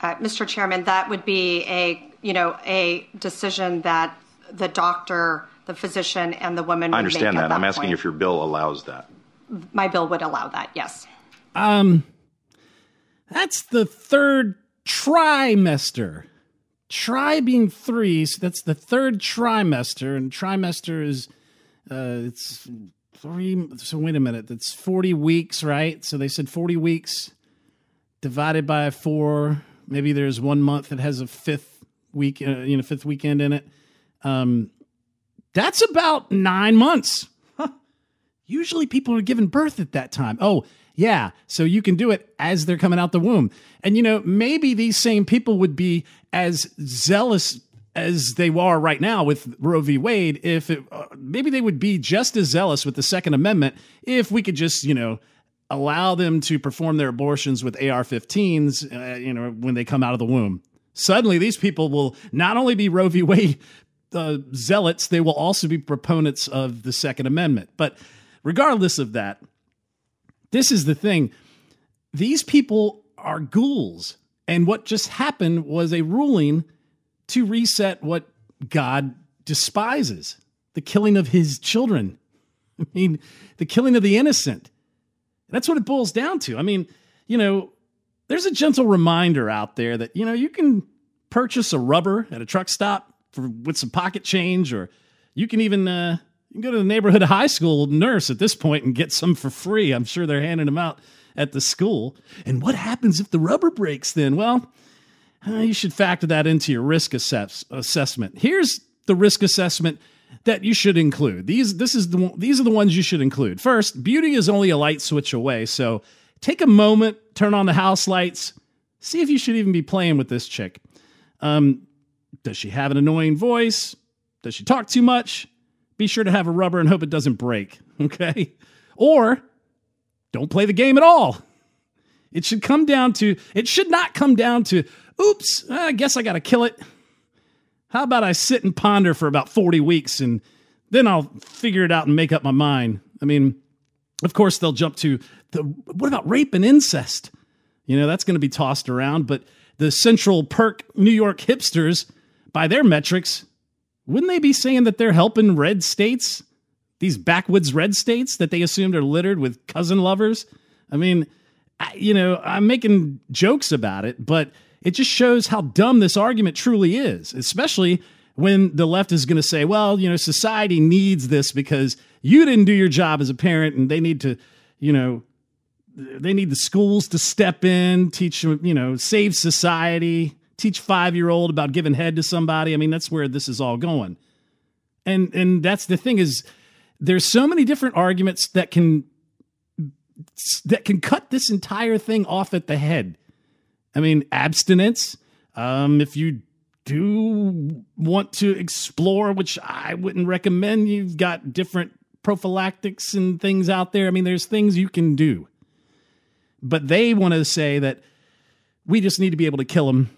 Uh, 0.00 0.14
Mr. 0.16 0.46
Chairman, 0.46 0.84
that 0.84 1.08
would 1.08 1.24
be 1.24 1.64
a, 1.64 2.10
you 2.24 2.32
know, 2.32 2.56
a 2.64 3.06
decision 3.18 3.82
that 3.82 4.16
the 4.50 4.66
doctor, 4.66 5.46
the 5.66 5.74
physician, 5.74 6.32
and 6.32 6.56
the 6.56 6.62
woman 6.62 6.94
I 6.94 6.98
understand 6.98 7.34
make 7.36 7.42
that. 7.42 7.50
at 7.50 7.52
I'm 7.52 7.64
asking 7.64 7.82
point. 7.82 7.92
if 7.92 8.02
your 8.02 8.14
bill 8.14 8.42
allows 8.42 8.84
that. 8.84 9.10
My 9.74 9.88
bill 9.88 10.08
would 10.08 10.22
allow 10.22 10.48
that, 10.48 10.70
yes. 10.74 11.06
Um, 11.54 12.02
that's 13.30 13.62
the 13.64 13.84
third 13.84 14.54
trimester. 14.86 16.24
Tri 16.88 17.40
being 17.40 17.68
three, 17.68 18.24
so 18.24 18.38
that's 18.40 18.62
the 18.62 18.74
third 18.74 19.20
trimester, 19.20 20.16
and 20.16 20.32
trimester 20.32 21.06
is 21.06 21.28
uh, 21.90 22.24
it's 22.24 22.66
three. 23.14 23.68
So 23.76 23.98
wait 23.98 24.16
a 24.16 24.20
minute, 24.20 24.46
that's 24.46 24.72
forty 24.72 25.12
weeks, 25.12 25.62
right? 25.62 26.02
So 26.04 26.16
they 26.16 26.28
said 26.28 26.48
forty 26.48 26.76
weeks 26.76 27.32
divided 28.22 28.66
by 28.66 28.90
four. 28.90 29.62
Maybe 29.88 30.12
there's 30.12 30.40
one 30.40 30.62
month 30.62 30.88
that 30.88 31.00
has 31.00 31.20
a 31.20 31.26
fifth 31.26 31.73
week, 32.14 32.42
uh, 32.42 32.58
you 32.60 32.76
know, 32.76 32.82
fifth 32.82 33.04
weekend 33.04 33.40
in 33.42 33.52
it. 33.52 33.66
Um, 34.22 34.70
that's 35.52 35.82
about 35.88 36.30
nine 36.32 36.76
months. 36.76 37.28
Huh. 37.56 37.68
Usually 38.46 38.86
people 38.86 39.14
are 39.16 39.22
giving 39.22 39.46
birth 39.46 39.78
at 39.80 39.92
that 39.92 40.12
time. 40.12 40.38
Oh, 40.40 40.64
yeah. 40.94 41.30
So 41.46 41.64
you 41.64 41.82
can 41.82 41.96
do 41.96 42.10
it 42.10 42.34
as 42.38 42.66
they're 42.66 42.78
coming 42.78 42.98
out 42.98 43.12
the 43.12 43.20
womb. 43.20 43.50
And, 43.82 43.96
you 43.96 44.02
know, 44.02 44.22
maybe 44.24 44.74
these 44.74 44.96
same 44.96 45.24
people 45.24 45.58
would 45.58 45.76
be 45.76 46.04
as 46.32 46.66
zealous 46.80 47.60
as 47.96 48.34
they 48.34 48.48
are 48.48 48.80
right 48.80 49.00
now 49.00 49.22
with 49.22 49.54
Roe 49.58 49.80
v. 49.80 49.98
Wade 49.98 50.40
if 50.42 50.70
it, 50.70 50.82
uh, 50.90 51.06
maybe 51.16 51.50
they 51.50 51.60
would 51.60 51.78
be 51.78 51.98
just 51.98 52.36
as 52.36 52.48
zealous 52.48 52.84
with 52.84 52.96
the 52.96 53.02
Second 53.02 53.34
Amendment 53.34 53.76
if 54.02 54.32
we 54.32 54.42
could 54.42 54.56
just, 54.56 54.84
you 54.84 54.94
know, 54.94 55.20
allow 55.70 56.14
them 56.14 56.40
to 56.40 56.58
perform 56.58 56.96
their 56.96 57.08
abortions 57.08 57.64
with 57.64 57.76
AR-15s, 57.76 58.92
uh, 58.92 59.16
you 59.16 59.32
know, 59.32 59.50
when 59.50 59.74
they 59.74 59.84
come 59.84 60.02
out 60.02 60.12
of 60.12 60.18
the 60.18 60.24
womb. 60.24 60.62
Suddenly, 60.94 61.38
these 61.38 61.56
people 61.56 61.88
will 61.90 62.16
not 62.32 62.56
only 62.56 62.76
be 62.76 62.88
Roe 62.88 63.08
v. 63.08 63.22
Wade 63.22 63.58
uh, 64.14 64.38
zealots, 64.54 65.08
they 65.08 65.20
will 65.20 65.32
also 65.32 65.66
be 65.66 65.76
proponents 65.76 66.46
of 66.48 66.84
the 66.84 66.92
Second 66.92 67.26
Amendment. 67.26 67.70
But 67.76 67.98
regardless 68.44 68.98
of 68.98 69.12
that, 69.12 69.42
this 70.52 70.70
is 70.70 70.84
the 70.84 70.94
thing: 70.94 71.32
these 72.12 72.44
people 72.44 73.04
are 73.18 73.40
ghouls, 73.40 74.16
and 74.46 74.66
what 74.66 74.84
just 74.84 75.08
happened 75.08 75.66
was 75.66 75.92
a 75.92 76.02
ruling 76.02 76.64
to 77.28 77.44
reset 77.44 78.02
what 78.02 78.28
God 78.68 79.16
despises: 79.44 80.36
the 80.74 80.80
killing 80.80 81.16
of 81.16 81.28
His 81.28 81.58
children. 81.58 82.18
I 82.80 82.86
mean, 82.94 83.18
the 83.56 83.66
killing 83.66 83.96
of 83.96 84.02
the 84.04 84.16
innocent. 84.16 84.70
That's 85.48 85.68
what 85.68 85.76
it 85.76 85.84
boils 85.84 86.12
down 86.12 86.38
to. 86.40 86.56
I 86.56 86.62
mean, 86.62 86.88
you 87.26 87.38
know, 87.38 87.73
there's 88.28 88.46
a 88.46 88.50
gentle 88.50 88.86
reminder 88.86 89.50
out 89.50 89.76
there 89.76 89.96
that, 89.96 90.14
you 90.16 90.24
know, 90.24 90.32
you 90.32 90.48
can 90.48 90.82
purchase 91.30 91.72
a 91.72 91.78
rubber 91.78 92.26
at 92.30 92.40
a 92.40 92.46
truck 92.46 92.68
stop 92.68 93.12
for 93.32 93.48
with 93.48 93.76
some 93.76 93.90
pocket 93.90 94.24
change, 94.24 94.72
or 94.72 94.88
you 95.34 95.48
can 95.48 95.60
even 95.60 95.88
uh, 95.88 96.18
you 96.48 96.54
can 96.54 96.60
go 96.62 96.70
to 96.70 96.78
the 96.78 96.84
neighborhood 96.84 97.22
high 97.22 97.48
school 97.48 97.86
nurse 97.86 98.30
at 98.30 98.38
this 98.38 98.54
point 98.54 98.84
and 98.84 98.94
get 98.94 99.12
some 99.12 99.34
for 99.34 99.50
free. 99.50 99.92
I'm 99.92 100.04
sure 100.04 100.26
they're 100.26 100.40
handing 100.40 100.66
them 100.66 100.78
out 100.78 101.00
at 101.36 101.52
the 101.52 101.60
school. 101.60 102.16
And 102.46 102.62
what 102.62 102.74
happens 102.74 103.20
if 103.20 103.30
the 103.30 103.40
rubber 103.40 103.70
breaks 103.70 104.12
then? 104.12 104.36
Well, 104.36 104.72
uh, 105.46 105.54
you 105.54 105.74
should 105.74 105.92
factor 105.92 106.26
that 106.28 106.46
into 106.46 106.72
your 106.72 106.82
risk 106.82 107.12
assess- 107.12 107.64
assessment. 107.70 108.38
Here's 108.38 108.80
the 109.06 109.14
risk 109.14 109.42
assessment 109.42 110.00
that 110.44 110.64
you 110.64 110.72
should 110.72 110.96
include. 110.96 111.46
These 111.46 111.76
this 111.76 111.94
is 111.94 112.10
the 112.10 112.32
these 112.36 112.60
are 112.60 112.64
the 112.64 112.70
ones 112.70 112.96
you 112.96 113.02
should 113.02 113.20
include. 113.20 113.60
First, 113.60 114.02
beauty 114.02 114.34
is 114.34 114.48
only 114.48 114.70
a 114.70 114.76
light 114.76 115.02
switch 115.02 115.32
away, 115.32 115.66
so 115.66 116.02
take 116.44 116.60
a 116.60 116.66
moment, 116.66 117.16
turn 117.34 117.54
on 117.54 117.64
the 117.64 117.72
house 117.72 118.06
lights, 118.06 118.52
see 119.00 119.22
if 119.22 119.30
you 119.30 119.38
should 119.38 119.56
even 119.56 119.72
be 119.72 119.80
playing 119.80 120.18
with 120.18 120.28
this 120.28 120.46
chick. 120.46 120.78
Um, 121.40 121.86
does 122.42 122.58
she 122.58 122.68
have 122.68 122.90
an 122.90 122.98
annoying 122.98 123.34
voice? 123.34 123.96
Does 124.42 124.54
she 124.54 124.62
talk 124.62 124.86
too 124.86 125.00
much? 125.00 125.48
Be 125.96 126.06
sure 126.06 126.22
to 126.22 126.30
have 126.30 126.46
a 126.46 126.50
rubber 126.50 126.80
and 126.80 126.88
hope 126.88 127.02
it 127.02 127.10
doesn't 127.10 127.34
break. 127.34 127.78
Okay, 128.00 128.52
or 128.96 129.40
don't 130.32 130.50
play 130.50 130.66
the 130.66 130.72
game 130.72 130.96
at 130.96 131.04
all. 131.04 131.38
It 132.32 132.44
should 132.44 132.60
come 132.60 132.86
down 132.86 133.12
to 133.12 133.36
it 133.54 133.68
should 133.68 133.88
not 133.88 134.14
come 134.14 134.34
down 134.34 134.64
to 134.64 134.82
oops, 135.22 135.64
I 135.70 135.92
guess 135.92 136.16
I 136.16 136.22
got 136.22 136.32
to 136.32 136.40
kill 136.40 136.64
it. 136.64 136.76
How 137.90 138.02
about 138.02 138.24
I 138.24 138.32
sit 138.32 138.64
and 138.64 138.74
ponder 138.74 139.14
for 139.14 139.28
about 139.28 139.48
40 139.48 139.78
weeks 139.78 140.18
and 140.18 140.40
then 140.90 141.06
I'll 141.06 141.30
figure 141.40 141.84
it 141.84 141.92
out 141.92 142.08
and 142.08 142.16
make 142.16 142.32
up 142.32 142.42
my 142.42 142.50
mind. 142.50 142.98
I 143.22 143.26
mean, 143.26 143.62
of 144.22 144.32
course 144.32 144.58
they'll 144.58 144.72
jump 144.72 144.96
to 144.96 145.18
the 145.50 145.62
what 145.62 146.08
about 146.08 146.28
rape 146.28 146.54
and 146.54 146.64
incest? 146.64 147.30
You 147.86 147.98
know, 147.98 148.06
that's 148.06 148.24
going 148.24 148.34
to 148.34 148.40
be 148.40 148.48
tossed 148.48 148.88
around, 148.88 149.26
but 149.26 149.42
the 149.78 149.90
Central 149.90 150.44
Perk 150.44 150.84
New 150.96 151.10
York 151.10 151.38
hipsters 151.38 152.10
by 152.52 152.66
their 152.68 152.84
metrics, 152.84 153.44
wouldn't 154.06 154.30
they 154.30 154.38
be 154.38 154.52
saying 154.52 154.84
that 154.84 154.98
they're 154.98 155.12
helping 155.12 155.56
red 155.56 155.82
states? 155.82 156.42
These 157.00 157.18
backwoods 157.18 157.74
red 157.74 157.94
states 157.94 158.36
that 158.36 158.50
they 158.50 158.62
assumed 158.62 158.94
are 158.94 159.02
littered 159.02 159.38
with 159.38 159.66
cousin 159.66 159.98
lovers? 159.98 160.46
I 160.90 160.96
mean, 160.96 161.26
I, 161.80 161.92
you 161.94 162.14
know, 162.14 162.40
I'm 162.44 162.66
making 162.66 163.20
jokes 163.30 163.72
about 163.72 164.04
it, 164.04 164.24
but 164.24 164.52
it 164.82 164.92
just 164.92 165.10
shows 165.10 165.48
how 165.48 165.62
dumb 165.62 166.00
this 166.00 166.16
argument 166.16 166.56
truly 166.56 166.96
is, 166.96 167.34
especially 167.34 168.02
when 168.36 168.74
the 168.76 168.86
left 168.86 169.12
is 169.12 169.26
going 169.26 169.36
to 169.36 169.42
say, 169.42 169.64
well, 169.64 169.98
you 169.98 170.08
know, 170.08 170.16
society 170.16 170.80
needs 170.80 171.28
this 171.28 171.52
because 171.52 171.96
you 172.24 172.46
didn't 172.46 172.64
do 172.64 172.72
your 172.72 172.88
job 172.88 173.20
as 173.20 173.28
a 173.28 173.34
parent 173.34 173.76
and 173.76 173.90
they 173.90 174.00
need 174.00 174.22
to, 174.22 174.38
you 174.78 174.94
know, 174.94 175.22
they 175.94 176.32
need 176.32 176.48
the 176.48 176.56
schools 176.56 177.06
to 177.08 177.18
step 177.18 177.66
in, 177.66 178.10
teach 178.10 178.42
you 178.42 178.72
know, 178.72 178.96
save 178.96 179.34
society, 179.34 180.34
teach 180.56 180.80
five 180.80 181.14
year 181.14 181.28
old 181.28 181.50
about 181.50 181.72
giving 181.72 181.92
head 181.92 182.16
to 182.16 182.22
somebody. 182.22 182.72
I 182.72 182.78
mean, 182.78 182.88
that's 182.88 183.10
where 183.10 183.28
this 183.28 183.46
is 183.46 183.60
all 183.60 183.76
going. 183.76 184.16
And 185.04 185.34
and 185.34 185.62
that's 185.62 185.84
the 185.84 185.98
thing 185.98 186.18
is 186.18 186.42
there's 186.98 187.30
so 187.30 187.46
many 187.46 187.62
different 187.62 187.94
arguments 187.94 188.48
that 188.48 188.70
can 188.70 189.04
that 190.64 190.86
can 190.86 191.02
cut 191.02 191.28
this 191.30 191.50
entire 191.50 191.98
thing 191.98 192.24
off 192.24 192.54
at 192.54 192.68
the 192.68 192.78
head. 192.78 193.18
I 193.94 194.00
mean, 194.00 194.24
abstinence. 194.32 195.18
Um, 195.56 196.00
if 196.00 196.16
you 196.16 196.40
do 196.86 197.84
want 197.98 198.32
to 198.34 198.58
explore, 198.58 199.32
which 199.32 199.58
I 199.62 199.92
wouldn't 199.92 200.26
recommend, 200.26 200.88
you've 200.88 201.18
got 201.18 201.52
different 201.52 201.92
prophylactics 202.24 203.14
and 203.14 203.40
things 203.40 203.68
out 203.70 203.92
there. 203.92 204.08
I 204.08 204.10
mean, 204.10 204.24
there's 204.24 204.46
things 204.46 204.76
you 204.76 204.88
can 204.88 205.14
do. 205.14 205.46
But 206.60 206.88
they 206.88 207.14
want 207.14 207.34
to 207.34 207.44
say 207.44 207.78
that 207.78 208.00
we 208.86 209.00
just 209.00 209.20
need 209.20 209.30
to 209.30 209.36
be 209.36 209.46
able 209.46 209.58
to 209.58 209.64
kill 209.64 209.86
them 209.86 210.10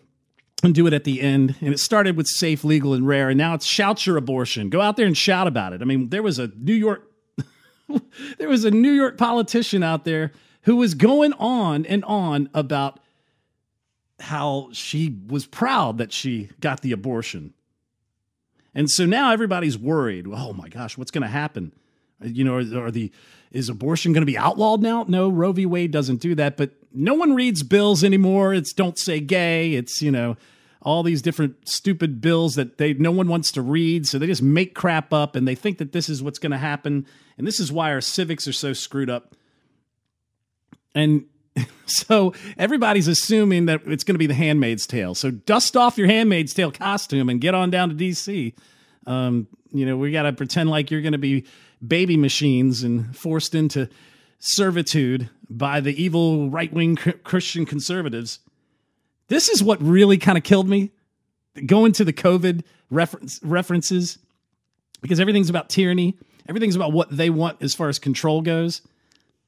and 0.63 0.75
do 0.75 0.87
it 0.87 0.95
at 0.95 1.05
the 1.05 1.21
end. 1.21 1.57
And 1.61 1.75
it 1.75 1.79
started 1.79 2.17
with 2.17 2.27
safe, 2.27 2.65
legal, 2.65 2.95
and 2.95 3.07
rare, 3.07 3.29
and 3.29 3.37
now 3.37 3.53
it's 3.53 3.67
shout 3.67 4.07
your 4.07 4.17
abortion. 4.17 4.71
Go 4.71 4.81
out 4.81 4.97
there 4.97 5.07
and 5.07 5.17
shout 5.17 5.47
about 5.47 5.75
it. 5.75 5.83
I 5.83 5.85
mean, 5.85 6.09
there 6.09 6.23
was 6.23 6.39
a 6.39 6.51
New 6.57 6.73
York 6.73 7.03
there 8.39 8.49
was 8.49 8.65
a 8.65 8.71
New 8.71 8.91
York 8.91 9.17
politician 9.17 9.83
out 9.83 10.05
there 10.05 10.33
who 10.63 10.77
was 10.77 10.95
going 10.95 11.33
on 11.35 11.87
and 11.87 12.05
on 12.05 12.49
about 12.55 12.99
how 14.19 14.69
she 14.73 15.17
was 15.29 15.47
proud 15.47 15.99
that 15.99 16.13
she 16.13 16.49
got 16.61 16.81
the 16.81 16.93
abortion. 16.93 17.53
And 18.75 18.91
so 18.91 19.07
now 19.07 19.33
everybody's 19.33 19.79
worried. 19.79 20.27
Oh 20.27 20.53
my 20.53 20.69
gosh, 20.69 20.99
what's 20.99 21.11
going 21.11 21.23
to 21.23 21.29
happen? 21.29 21.73
Uh, 22.23 22.29
you 22.29 22.45
know, 22.45 22.57
are, 22.57 22.87
are 22.87 22.91
the 22.91 23.11
is 23.53 23.69
abortion 23.69 24.13
going 24.13 24.23
to 24.23 24.27
be 24.27 24.39
outlawed 24.39 24.83
now? 24.83 25.05
No, 25.09 25.29
Roe 25.29 25.53
v. 25.53 25.67
Wade 25.67 25.91
doesn't 25.91 26.21
do 26.21 26.35
that. 26.35 26.57
But 26.57 26.73
no 26.93 27.15
one 27.15 27.35
reads 27.35 27.63
bills 27.63 28.05
anymore. 28.05 28.55
It's 28.55 28.73
don't 28.73 28.99
say 28.99 29.21
gay. 29.21 29.75
It's 29.75 30.03
you 30.03 30.11
know 30.11 30.37
all 30.83 31.03
these 31.03 31.23
different 31.23 31.69
stupid 31.69 32.21
bills 32.21 32.55
that 32.55 32.79
they 32.79 32.95
no 32.95 33.11
one 33.11 33.29
wants 33.29 33.51
to 33.53 33.63
read, 33.63 34.07
so 34.07 34.19
they 34.19 34.27
just 34.27 34.43
make 34.43 34.75
crap 34.75 35.13
up 35.13 35.35
and 35.37 35.47
they 35.47 35.55
think 35.55 35.79
that 35.79 35.93
this 35.93 36.09
is 36.09 36.23
what's 36.23 36.39
going 36.39 36.53
to 36.53 36.59
happen. 36.59 37.07
And 37.39 37.47
this 37.47 37.61
is 37.61 37.73
why 37.73 37.93
our 37.93 38.01
civics 38.01 38.47
are 38.47 38.53
so 38.53 38.73
screwed 38.73 39.11
up. 39.11 39.35
And 40.95 41.27
so 41.87 42.35
everybody's 42.57 43.09
assuming 43.09 43.67
that 43.67 43.83
it's 43.87 44.05
going 44.05 44.15
to 44.15 44.19
be 44.19 44.27
the 44.27 44.35
Handmaid's 44.35 44.87
Tale. 44.87 45.15
So 45.15 45.31
dust 45.31 45.77
off 45.77 45.99
your 45.99 46.07
Handmaid's 46.07 46.55
Tale 46.55 46.73
costume 46.73 47.29
and 47.29 47.41
get 47.41 47.55
on 47.55 47.71
down 47.71 47.89
to 47.91 47.95
DC. 47.95 48.55
Um, 49.07 49.47
you 49.73 49.87
know, 49.87 49.97
we 49.97 50.11
got 50.11 50.23
to 50.23 50.33
pretend 50.33 50.71
like 50.71 50.91
you're 50.91 51.03
going 51.03 51.13
to 51.13 51.19
be 51.19 51.45
baby 51.87 52.17
machines 52.17 52.83
and 52.83 53.17
forced 53.17 53.55
into 53.55 53.89
servitude 54.39 55.31
by 55.49 55.81
the 55.81 56.03
evil 56.03 56.51
right 56.51 56.73
wing 56.73 56.97
Christian 56.97 57.67
conservatives. 57.67 58.41
This 59.29 59.49
is 59.49 59.63
what 59.63 59.83
really 59.83 60.19
kind 60.19 60.39
of 60.39 60.45
killed 60.45 60.69
me. 60.69 60.91
Going 61.65 61.93
to 61.93 62.05
the 62.05 62.13
COVID 62.13 62.65
reference, 62.91 63.41
references, 63.43 64.19
because 65.01 65.21
everything's 65.21 65.51
about 65.51 65.69
tyranny, 65.69 66.17
everything's 66.49 66.77
about 66.77 66.93
what 66.93 67.17
they 67.17 67.31
want 67.31 67.63
as 67.63 67.75
far 67.75 67.89
as 67.89 67.99
control 67.99 68.43
goes. 68.43 68.83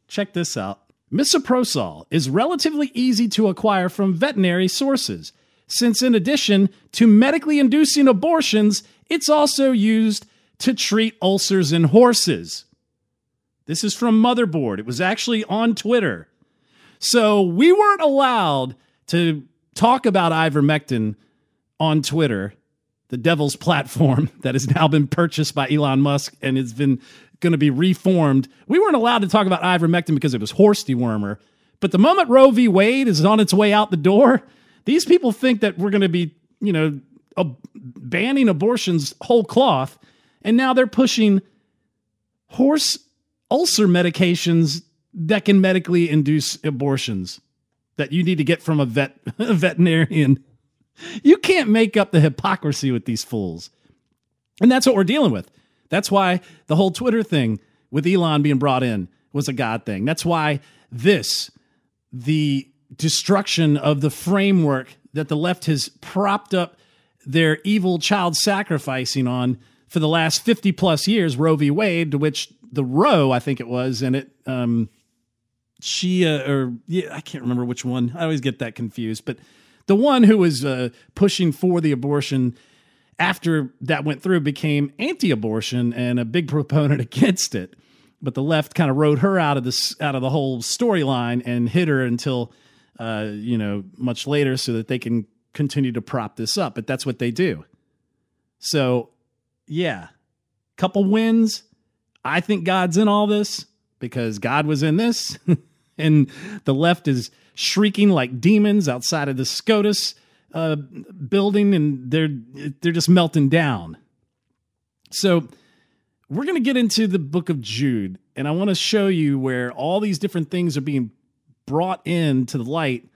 Check 0.08 0.32
this 0.32 0.56
out. 0.56 0.80
Misoprostol 1.12 2.06
is 2.10 2.28
relatively 2.28 2.90
easy 2.94 3.28
to 3.28 3.48
acquire 3.48 3.88
from 3.88 4.14
veterinary 4.14 4.68
sources, 4.68 5.32
since 5.66 6.02
in 6.02 6.14
addition 6.14 6.70
to 6.92 7.06
medically 7.06 7.58
inducing 7.58 8.08
abortions, 8.08 8.82
it's 9.08 9.28
also 9.28 9.72
used 9.72 10.26
to 10.58 10.74
treat 10.74 11.16
ulcers 11.22 11.72
in 11.72 11.84
horses. 11.84 12.64
This 13.66 13.84
is 13.84 13.94
from 13.94 14.22
Motherboard. 14.22 14.78
It 14.78 14.86
was 14.86 15.00
actually 15.00 15.44
on 15.44 15.74
Twitter. 15.74 16.28
So 16.98 17.42
we 17.42 17.70
weren't 17.72 18.00
allowed 18.00 18.74
to 19.08 19.44
talk 19.74 20.06
about 20.06 20.32
ivermectin 20.32 21.14
on 21.78 22.02
Twitter, 22.02 22.54
the 23.08 23.16
devil's 23.16 23.56
platform 23.56 24.30
that 24.40 24.54
has 24.54 24.68
now 24.68 24.88
been 24.88 25.06
purchased 25.06 25.54
by 25.54 25.68
Elon 25.68 26.00
Musk 26.00 26.34
and 26.42 26.56
has 26.56 26.72
been 26.72 27.00
going 27.40 27.52
to 27.52 27.58
be 27.58 27.70
reformed. 27.70 28.48
We 28.66 28.78
weren't 28.78 28.96
allowed 28.96 29.22
to 29.22 29.28
talk 29.28 29.46
about 29.46 29.62
ivermectin 29.62 30.14
because 30.14 30.34
it 30.34 30.40
was 30.40 30.52
horse 30.52 30.82
dewormer. 30.82 31.38
But 31.80 31.92
the 31.92 31.98
moment 31.98 32.28
Roe 32.28 32.50
v. 32.50 32.66
Wade 32.66 33.06
is 33.06 33.24
on 33.24 33.38
its 33.38 33.54
way 33.54 33.72
out 33.72 33.90
the 33.90 33.96
door, 33.96 34.42
these 34.84 35.04
people 35.04 35.30
think 35.30 35.60
that 35.60 35.78
we're 35.78 35.90
going 35.90 36.00
to 36.00 36.08
be, 36.08 36.34
you 36.60 36.72
know, 36.72 36.98
banning 37.74 38.48
abortions 38.48 39.14
whole 39.22 39.44
cloth. 39.44 39.98
And 40.42 40.56
now 40.56 40.72
they're 40.72 40.86
pushing 40.86 41.42
horse 42.48 42.98
ulcer 43.50 43.86
medications 43.86 44.82
that 45.14 45.44
can 45.44 45.60
medically 45.60 46.08
induce 46.08 46.62
abortions 46.64 47.40
that 47.96 48.12
you 48.12 48.22
need 48.22 48.38
to 48.38 48.44
get 48.44 48.62
from 48.62 48.80
a 48.80 48.86
vet 48.86 49.18
a 49.38 49.54
veterinarian. 49.54 50.42
You 51.22 51.36
can't 51.36 51.68
make 51.68 51.96
up 51.96 52.10
the 52.10 52.20
hypocrisy 52.20 52.90
with 52.90 53.04
these 53.04 53.22
fools. 53.22 53.70
And 54.60 54.70
that's 54.70 54.86
what 54.86 54.96
we're 54.96 55.04
dealing 55.04 55.30
with. 55.30 55.50
That's 55.90 56.10
why 56.10 56.40
the 56.66 56.76
whole 56.76 56.90
Twitter 56.90 57.22
thing 57.22 57.60
with 57.90 58.06
Elon 58.06 58.42
being 58.42 58.58
brought 58.58 58.82
in 58.82 59.08
was 59.32 59.48
a 59.48 59.52
God 59.52 59.86
thing. 59.86 60.04
That's 60.04 60.24
why 60.24 60.60
this, 60.90 61.50
the 62.12 62.68
destruction 62.94 63.76
of 63.76 64.00
the 64.00 64.10
framework 64.10 64.88
that 65.12 65.28
the 65.28 65.36
left 65.36 65.66
has 65.66 65.88
propped 66.00 66.54
up 66.54 66.77
their 67.28 67.58
evil 67.62 67.98
child 67.98 68.34
sacrificing 68.34 69.28
on 69.28 69.58
for 69.86 70.00
the 70.00 70.08
last 70.08 70.42
50 70.42 70.72
plus 70.72 71.06
years, 71.06 71.36
Roe 71.36 71.56
v. 71.56 71.70
Wade, 71.70 72.10
to 72.12 72.18
which 72.18 72.52
the 72.72 72.84
Roe, 72.84 73.30
I 73.30 73.38
think 73.38 73.60
it 73.60 73.68
was, 73.68 74.00
and 74.02 74.16
it, 74.16 74.30
um, 74.46 74.88
she, 75.78 76.26
uh, 76.26 76.50
or 76.50 76.72
yeah, 76.86 77.14
I 77.14 77.20
can't 77.20 77.42
remember 77.42 77.66
which 77.66 77.84
one. 77.84 78.14
I 78.16 78.22
always 78.22 78.40
get 78.40 78.58
that 78.60 78.74
confused, 78.74 79.26
but 79.26 79.38
the 79.86 79.94
one 79.94 80.22
who 80.22 80.38
was 80.38 80.64
uh, 80.64 80.88
pushing 81.14 81.52
for 81.52 81.82
the 81.82 81.92
abortion 81.92 82.56
after 83.18 83.74
that 83.82 84.04
went 84.04 84.22
through 84.22 84.40
became 84.40 84.92
anti-abortion 84.98 85.92
and 85.92 86.18
a 86.18 86.24
big 86.24 86.48
proponent 86.48 87.00
against 87.00 87.54
it. 87.54 87.76
But 88.22 88.34
the 88.34 88.42
left 88.42 88.74
kind 88.74 88.90
of 88.90 88.96
rode 88.96 89.20
her 89.20 89.38
out 89.38 89.56
of 89.56 89.64
this 89.64 89.94
out 90.00 90.14
of 90.14 90.22
the 90.22 90.30
whole 90.30 90.60
storyline 90.60 91.42
and 91.44 91.68
hid 91.68 91.88
her 91.88 92.02
until 92.02 92.52
uh, 92.98 93.28
you 93.30 93.56
know 93.56 93.84
much 93.96 94.26
later, 94.26 94.56
so 94.56 94.72
that 94.72 94.88
they 94.88 94.98
can 94.98 95.26
continue 95.58 95.90
to 95.90 96.00
prop 96.00 96.36
this 96.36 96.56
up. 96.56 96.76
But 96.76 96.86
that's 96.86 97.04
what 97.04 97.18
they 97.18 97.32
do. 97.32 97.64
So 98.60 99.10
yeah, 99.66 100.08
couple 100.76 101.04
wins. 101.04 101.64
I 102.24 102.40
think 102.40 102.64
God's 102.64 102.96
in 102.96 103.08
all 103.08 103.26
this 103.26 103.66
because 103.98 104.38
God 104.38 104.66
was 104.66 104.84
in 104.84 104.96
this, 104.96 105.36
and 105.98 106.30
the 106.64 106.74
left 106.74 107.08
is 107.08 107.32
shrieking 107.54 108.10
like 108.10 108.40
demons 108.40 108.88
outside 108.88 109.28
of 109.28 109.36
the 109.36 109.44
SCOTUS 109.44 110.14
uh, 110.54 110.76
building, 110.76 111.74
and 111.74 112.10
they're 112.10 112.28
they're 112.80 112.92
just 112.92 113.08
melting 113.08 113.48
down. 113.48 113.96
So 115.10 115.48
we're 116.30 116.44
going 116.44 116.54
to 116.54 116.60
get 116.60 116.76
into 116.76 117.08
the 117.08 117.18
book 117.18 117.48
of 117.48 117.60
Jude, 117.60 118.18
and 118.36 118.46
I 118.46 118.52
want 118.52 118.68
to 118.68 118.76
show 118.76 119.08
you 119.08 119.40
where 119.40 119.72
all 119.72 119.98
these 119.98 120.20
different 120.20 120.50
things 120.50 120.76
are 120.76 120.82
being 120.82 121.10
brought 121.66 122.06
into 122.06 122.58
the 122.58 122.64
light, 122.64 123.08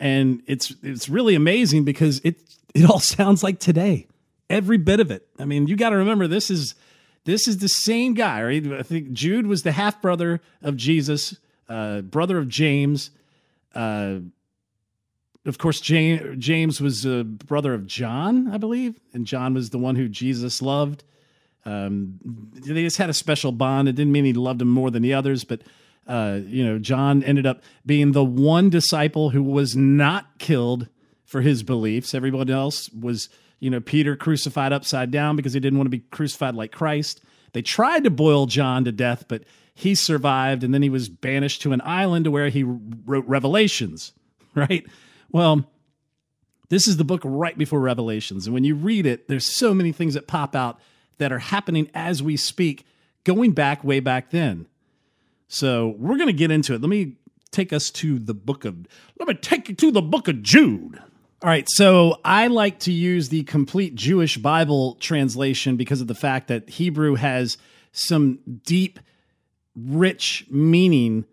and 0.00 0.42
it's 0.46 0.74
it's 0.82 1.08
really 1.08 1.34
amazing 1.34 1.84
because 1.84 2.20
it 2.24 2.40
it 2.74 2.88
all 2.88 3.00
sounds 3.00 3.42
like 3.42 3.58
today, 3.58 4.06
every 4.50 4.78
bit 4.78 5.00
of 5.00 5.10
it. 5.10 5.26
I 5.38 5.44
mean, 5.44 5.66
you 5.66 5.76
got 5.76 5.90
to 5.90 5.96
remember 5.96 6.26
this 6.26 6.50
is 6.50 6.74
this 7.24 7.48
is 7.48 7.58
the 7.58 7.68
same 7.68 8.14
guy, 8.14 8.42
right? 8.42 8.72
I 8.72 8.82
think 8.82 9.12
Jude 9.12 9.46
was 9.46 9.62
the 9.62 9.72
half 9.72 10.02
brother 10.02 10.40
of 10.62 10.76
Jesus, 10.76 11.36
uh, 11.68 12.02
brother 12.02 12.38
of 12.38 12.48
James. 12.48 13.10
Uh, 13.74 14.18
of 15.46 15.58
course, 15.58 15.80
James, 15.80 16.42
James 16.42 16.80
was 16.80 17.04
a 17.04 17.24
brother 17.24 17.74
of 17.74 17.86
John, 17.86 18.48
I 18.48 18.58
believe, 18.58 18.98
and 19.12 19.26
John 19.26 19.54
was 19.54 19.70
the 19.70 19.78
one 19.78 19.96
who 19.96 20.08
Jesus 20.08 20.62
loved. 20.62 21.04
Um, 21.66 22.18
they 22.52 22.82
just 22.82 22.98
had 22.98 23.10
a 23.10 23.14
special 23.14 23.52
bond. 23.52 23.88
It 23.88 23.92
didn't 23.94 24.12
mean 24.12 24.24
he 24.24 24.32
loved 24.32 24.60
him 24.60 24.68
more 24.68 24.90
than 24.90 25.02
the 25.02 25.14
others, 25.14 25.44
but 25.44 25.62
uh, 26.06 26.40
you 26.46 26.64
know, 26.64 26.78
John 26.78 27.22
ended 27.22 27.46
up 27.46 27.62
being 27.86 28.12
the 28.12 28.24
one 28.24 28.70
disciple 28.70 29.30
who 29.30 29.42
was 29.42 29.74
not 29.74 30.38
killed 30.38 30.88
for 31.24 31.40
his 31.40 31.62
beliefs. 31.62 32.14
Everybody 32.14 32.52
else 32.52 32.90
was, 32.90 33.28
you 33.60 33.70
know, 33.70 33.80
Peter 33.80 34.16
crucified 34.16 34.72
upside 34.72 35.10
down 35.10 35.36
because 35.36 35.54
he 35.54 35.60
didn't 35.60 35.78
want 35.78 35.86
to 35.86 35.96
be 35.96 36.04
crucified 36.10 36.54
like 36.54 36.72
Christ. 36.72 37.20
They 37.52 37.62
tried 37.62 38.04
to 38.04 38.10
boil 38.10 38.46
John 38.46 38.84
to 38.84 38.92
death, 38.92 39.24
but 39.28 39.44
he 39.74 39.94
survived, 39.94 40.62
and 40.62 40.72
then 40.72 40.82
he 40.82 40.90
was 40.90 41.08
banished 41.08 41.62
to 41.62 41.72
an 41.72 41.80
island 41.84 42.28
where 42.28 42.48
he 42.48 42.62
wrote 42.62 43.26
Revelations, 43.26 44.12
right? 44.54 44.86
Well, 45.32 45.68
this 46.68 46.86
is 46.86 46.96
the 46.96 47.04
book 47.04 47.22
right 47.24 47.56
before 47.56 47.80
Revelations. 47.80 48.46
And 48.46 48.54
when 48.54 48.64
you 48.64 48.74
read 48.74 49.06
it, 49.06 49.28
there's 49.28 49.56
so 49.56 49.74
many 49.74 49.92
things 49.92 50.14
that 50.14 50.26
pop 50.26 50.54
out 50.54 50.78
that 51.18 51.32
are 51.32 51.38
happening 51.38 51.90
as 51.94 52.22
we 52.22 52.36
speak, 52.36 52.86
going 53.24 53.52
back 53.52 53.82
way 53.84 54.00
back 54.00 54.30
then. 54.30 54.66
So 55.54 55.94
we're 55.98 56.16
going 56.16 56.26
to 56.26 56.32
get 56.32 56.50
into 56.50 56.74
it. 56.74 56.80
Let 56.80 56.90
me 56.90 57.14
take 57.52 57.72
us 57.72 57.88
to 57.92 58.18
the 58.18 58.34
book 58.34 58.64
of, 58.64 58.74
let 59.20 59.28
me 59.28 59.34
take 59.34 59.68
you 59.68 59.74
to 59.76 59.92
the 59.92 60.02
book 60.02 60.26
of 60.26 60.42
Jude. 60.42 61.00
All 61.42 61.48
right, 61.48 61.68
so 61.68 62.18
I 62.24 62.48
like 62.48 62.80
to 62.80 62.92
use 62.92 63.28
the 63.28 63.44
complete 63.44 63.94
Jewish 63.94 64.36
Bible 64.36 64.96
translation 64.96 65.76
because 65.76 66.00
of 66.00 66.08
the 66.08 66.14
fact 66.14 66.48
that 66.48 66.70
Hebrew 66.70 67.14
has 67.14 67.56
some 67.92 68.40
deep, 68.64 68.98
rich 69.76 70.44
meaning 70.50 71.24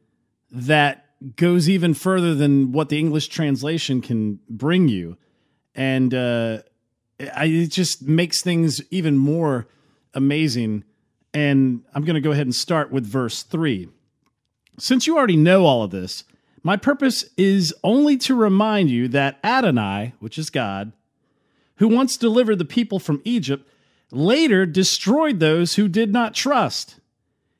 that 0.52 1.06
goes 1.36 1.68
even 1.68 1.96
further 1.96 2.36
than 2.36 2.74
what 2.74 2.90
the 2.90 3.00
English 3.00 3.30
translation 3.30 4.02
can 4.02 4.40
bring 4.48 4.88
you. 4.88 5.18
And 5.74 6.14
uh, 6.14 6.60
I, 7.34 7.46
it 7.46 7.72
just 7.72 8.04
makes 8.04 8.44
things 8.44 8.84
even 8.92 9.18
more 9.18 9.68
amazing. 10.14 10.84
And 11.34 11.84
I'm 11.96 12.04
going 12.04 12.16
to 12.16 12.22
go 12.22 12.32
ahead 12.32 12.46
and 12.46 12.54
start 12.54 12.92
with 12.92 13.06
verse 13.08 13.42
3. 13.42 13.90
Since 14.78 15.08
you 15.08 15.18
already 15.18 15.38
know 15.38 15.66
all 15.66 15.84
of 15.84 15.92
this, 15.92 16.24
my 16.64 16.78
purpose 16.78 17.26
is 17.38 17.74
only 17.84 18.18
to 18.18 18.36
remind 18.36 18.90
you 18.90 19.08
that 19.10 19.40
Adonai, 19.44 20.14
which 20.20 20.38
is 20.38 20.50
God, 20.50 20.92
who 21.78 21.88
once 21.88 22.18
delivered 22.18 22.58
the 22.58 22.66
people 22.66 23.00
from 23.00 23.22
Egypt, 23.26 23.68
later 24.12 24.66
destroyed 24.66 25.40
those 25.40 25.76
who 25.76 25.88
did 25.88 26.14
not 26.14 26.36
trust. 26.36 27.00